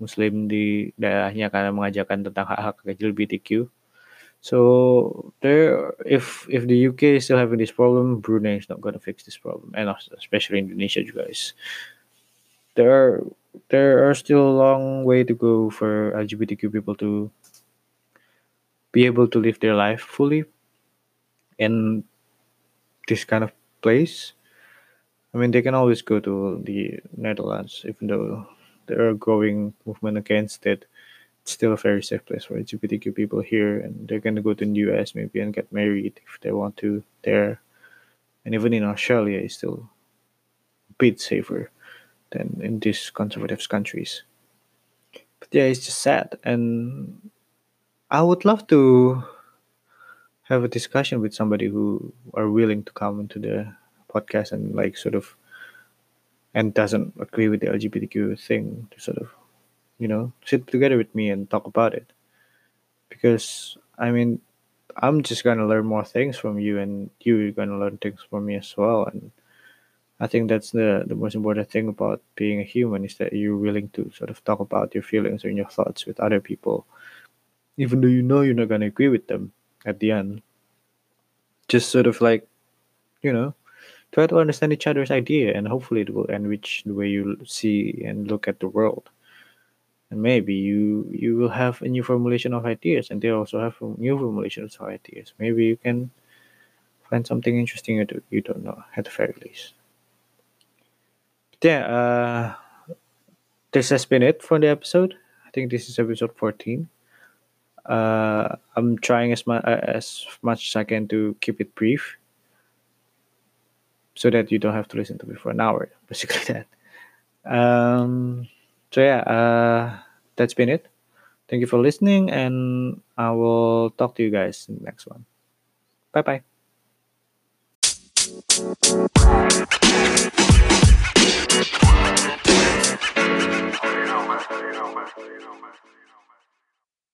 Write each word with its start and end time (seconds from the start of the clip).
Muslim 0.00 0.48
di 0.48 0.88
daerahnya 0.96 1.52
karena 1.52 1.70
mengajarkan 1.74 2.30
tentang 2.30 2.46
hak-hak 2.48 2.80
LGBTQ. 2.88 3.68
So 4.40 5.32
there, 5.42 5.92
if 6.06 6.48
if 6.48 6.66
the 6.66 6.88
UK 6.88 7.20
is 7.20 7.24
still 7.24 7.36
having 7.38 7.58
this 7.58 7.72
problem, 7.72 8.20
Brunei 8.20 8.56
is 8.56 8.68
not 8.68 8.80
going 8.80 8.94
to 8.94 9.00
fix 9.00 9.22
this 9.24 9.36
problem, 9.36 9.74
and 9.76 9.92
especially 10.16 10.58
Indonesia 10.58 11.04
you 11.04 11.12
guys. 11.12 11.52
There 12.74 12.90
are 12.90 13.26
there 13.68 14.08
are 14.08 14.14
still 14.14 14.40
a 14.48 14.58
long 14.58 15.04
way 15.04 15.24
to 15.24 15.34
go 15.34 15.70
for 15.70 16.12
LGBTQ 16.16 16.72
people 16.72 16.94
to 16.96 17.30
be 18.92 19.06
able 19.06 19.28
to 19.28 19.38
live 19.38 19.60
their 19.60 19.74
life 19.74 20.00
fully 20.00 20.44
in 21.58 22.04
this 23.08 23.24
kind 23.24 23.44
of 23.44 23.52
place. 23.82 24.32
I 25.34 25.38
mean, 25.38 25.50
they 25.50 25.62
can 25.62 25.74
always 25.74 26.02
go 26.02 26.18
to 26.20 26.60
the 26.64 26.98
Netherlands, 27.16 27.84
even 27.86 28.08
though 28.08 28.46
there 28.86 29.08
are 29.08 29.14
growing 29.14 29.74
movement 29.86 30.18
against 30.18 30.66
it. 30.66 30.86
Still 31.50 31.72
a 31.72 31.76
very 31.76 32.02
safe 32.02 32.24
place 32.24 32.44
for 32.44 32.58
LGBTQ 32.58 33.14
people 33.14 33.40
here, 33.40 33.80
and 33.80 34.06
they're 34.06 34.20
gonna 34.20 34.40
go 34.40 34.54
to 34.54 34.64
the 34.64 34.80
US 34.86 35.14
maybe 35.14 35.40
and 35.40 35.52
get 35.52 35.72
married 35.72 36.20
if 36.24 36.38
they 36.40 36.52
want 36.52 36.76
to 36.78 37.02
there. 37.22 37.60
And 38.44 38.54
even 38.54 38.72
in 38.72 38.84
Australia, 38.84 39.38
it's 39.38 39.56
still 39.56 39.90
a 40.90 40.94
bit 40.96 41.20
safer 41.20 41.70
than 42.30 42.60
in 42.62 42.78
these 42.78 43.10
conservative 43.10 43.68
countries. 43.68 44.22
But 45.40 45.48
yeah, 45.50 45.64
it's 45.64 45.84
just 45.84 46.00
sad, 46.00 46.38
and 46.44 47.30
I 48.10 48.22
would 48.22 48.44
love 48.44 48.66
to 48.68 49.24
have 50.44 50.62
a 50.64 50.68
discussion 50.68 51.20
with 51.20 51.34
somebody 51.34 51.66
who 51.66 52.12
are 52.34 52.48
willing 52.48 52.84
to 52.84 52.92
come 52.92 53.20
into 53.20 53.38
the 53.38 53.74
podcast 54.08 54.52
and 54.52 54.74
like 54.74 54.96
sort 54.96 55.14
of 55.14 55.36
and 56.54 56.74
doesn't 56.74 57.14
agree 57.18 57.48
with 57.48 57.60
the 57.60 57.68
LGBTQ 57.68 58.38
thing 58.38 58.88
to 58.90 59.00
sort 59.00 59.18
of, 59.18 59.28
you 60.00 60.08
know, 60.08 60.32
sit 60.44 60.66
together 60.66 60.96
with 60.96 61.14
me 61.14 61.28
and 61.28 61.48
talk 61.48 61.66
about 61.66 61.94
it. 61.94 62.10
Because, 63.10 63.76
I 63.98 64.10
mean, 64.10 64.40
I'm 64.96 65.22
just 65.22 65.44
going 65.44 65.58
to 65.58 65.66
learn 65.66 65.84
more 65.84 66.04
things 66.04 66.38
from 66.38 66.58
you, 66.58 66.78
and 66.78 67.10
you're 67.20 67.52
going 67.52 67.68
to 67.68 67.76
learn 67.76 67.98
things 67.98 68.20
from 68.28 68.46
me 68.46 68.56
as 68.56 68.74
well. 68.76 69.04
And 69.04 69.30
I 70.18 70.26
think 70.26 70.48
that's 70.48 70.70
the, 70.70 71.04
the 71.06 71.14
most 71.14 71.34
important 71.34 71.70
thing 71.70 71.88
about 71.88 72.22
being 72.34 72.60
a 72.60 72.64
human 72.64 73.04
is 73.04 73.16
that 73.16 73.34
you're 73.34 73.56
willing 73.56 73.90
to 73.90 74.10
sort 74.16 74.30
of 74.30 74.42
talk 74.42 74.60
about 74.60 74.94
your 74.94 75.02
feelings 75.02 75.44
and 75.44 75.56
your 75.56 75.68
thoughts 75.68 76.06
with 76.06 76.18
other 76.18 76.40
people, 76.40 76.86
even 77.76 78.00
though 78.00 78.08
you 78.08 78.22
know 78.22 78.40
you're 78.40 78.54
not 78.54 78.68
going 78.68 78.80
to 78.80 78.86
agree 78.86 79.08
with 79.08 79.26
them 79.28 79.52
at 79.84 80.00
the 80.00 80.12
end. 80.12 80.42
Just 81.68 81.90
sort 81.90 82.06
of 82.06 82.20
like, 82.20 82.48
you 83.22 83.32
know, 83.32 83.54
try 84.12 84.26
to 84.26 84.38
understand 84.38 84.72
each 84.72 84.86
other's 84.86 85.10
idea 85.10 85.54
and 85.54 85.68
hopefully 85.68 86.00
it 86.00 86.12
will 86.12 86.24
enrich 86.24 86.82
the 86.84 86.94
way 86.94 87.08
you 87.08 87.38
see 87.44 88.02
and 88.04 88.28
look 88.28 88.48
at 88.48 88.58
the 88.60 88.68
world 88.68 89.08
and 90.10 90.22
maybe 90.22 90.54
you 90.54 91.08
you 91.10 91.36
will 91.36 91.48
have 91.48 91.80
a 91.82 91.88
new 91.88 92.02
formulation 92.02 92.52
of 92.52 92.66
ideas 92.66 93.10
and 93.10 93.22
they 93.22 93.30
also 93.30 93.60
have 93.60 93.76
new 93.98 94.16
formulations 94.18 94.76
of 94.76 94.88
ideas 94.88 95.32
maybe 95.38 95.64
you 95.64 95.76
can 95.76 96.10
find 97.08 97.26
something 97.26 97.58
interesting 97.58 97.96
you, 97.96 98.04
do, 98.04 98.22
you 98.30 98.40
don't 98.40 98.62
know 98.62 98.82
at 98.96 99.04
the 99.04 99.10
very 99.10 99.34
least 99.44 99.74
but 101.50 101.68
yeah 101.68 101.86
uh, 101.86 102.94
this 103.72 103.88
has 103.88 104.04
been 104.04 104.22
it 104.22 104.42
for 104.42 104.58
the 104.58 104.68
episode 104.68 105.14
i 105.46 105.50
think 105.50 105.70
this 105.70 105.88
is 105.88 105.98
episode 105.98 106.34
14 106.36 106.88
uh, 107.86 108.56
I'm 108.76 108.98
trying 108.98 109.32
as 109.32 109.46
much 109.46 109.64
as 109.64 110.26
much 110.42 110.68
as 110.68 110.76
I 110.76 110.84
can 110.84 111.08
to 111.08 111.36
keep 111.40 111.60
it 111.60 111.74
brief, 111.74 112.16
so 114.14 114.30
that 114.30 114.52
you 114.52 114.58
don't 114.58 114.74
have 114.74 114.88
to 114.88 114.96
listen 114.96 115.18
to 115.18 115.26
me 115.26 115.34
for 115.34 115.50
an 115.50 115.60
hour. 115.60 115.90
Basically 116.08 116.54
that. 116.54 116.66
Um, 117.44 118.48
so 118.90 119.00
yeah, 119.00 119.20
uh, 119.26 119.98
that's 120.36 120.54
been 120.54 120.68
it. 120.68 120.86
Thank 121.48 121.60
you 121.60 121.66
for 121.66 121.78
listening, 121.78 122.30
and 122.30 123.00
I 123.18 123.30
will 123.32 123.90
talk 123.90 124.14
to 124.16 124.22
you 124.22 124.30
guys 124.30 124.66
in 124.68 124.78
the 124.78 124.84
next 124.84 125.06
one. 125.06 125.26
Bye 126.12 126.22
bye. 126.22 126.42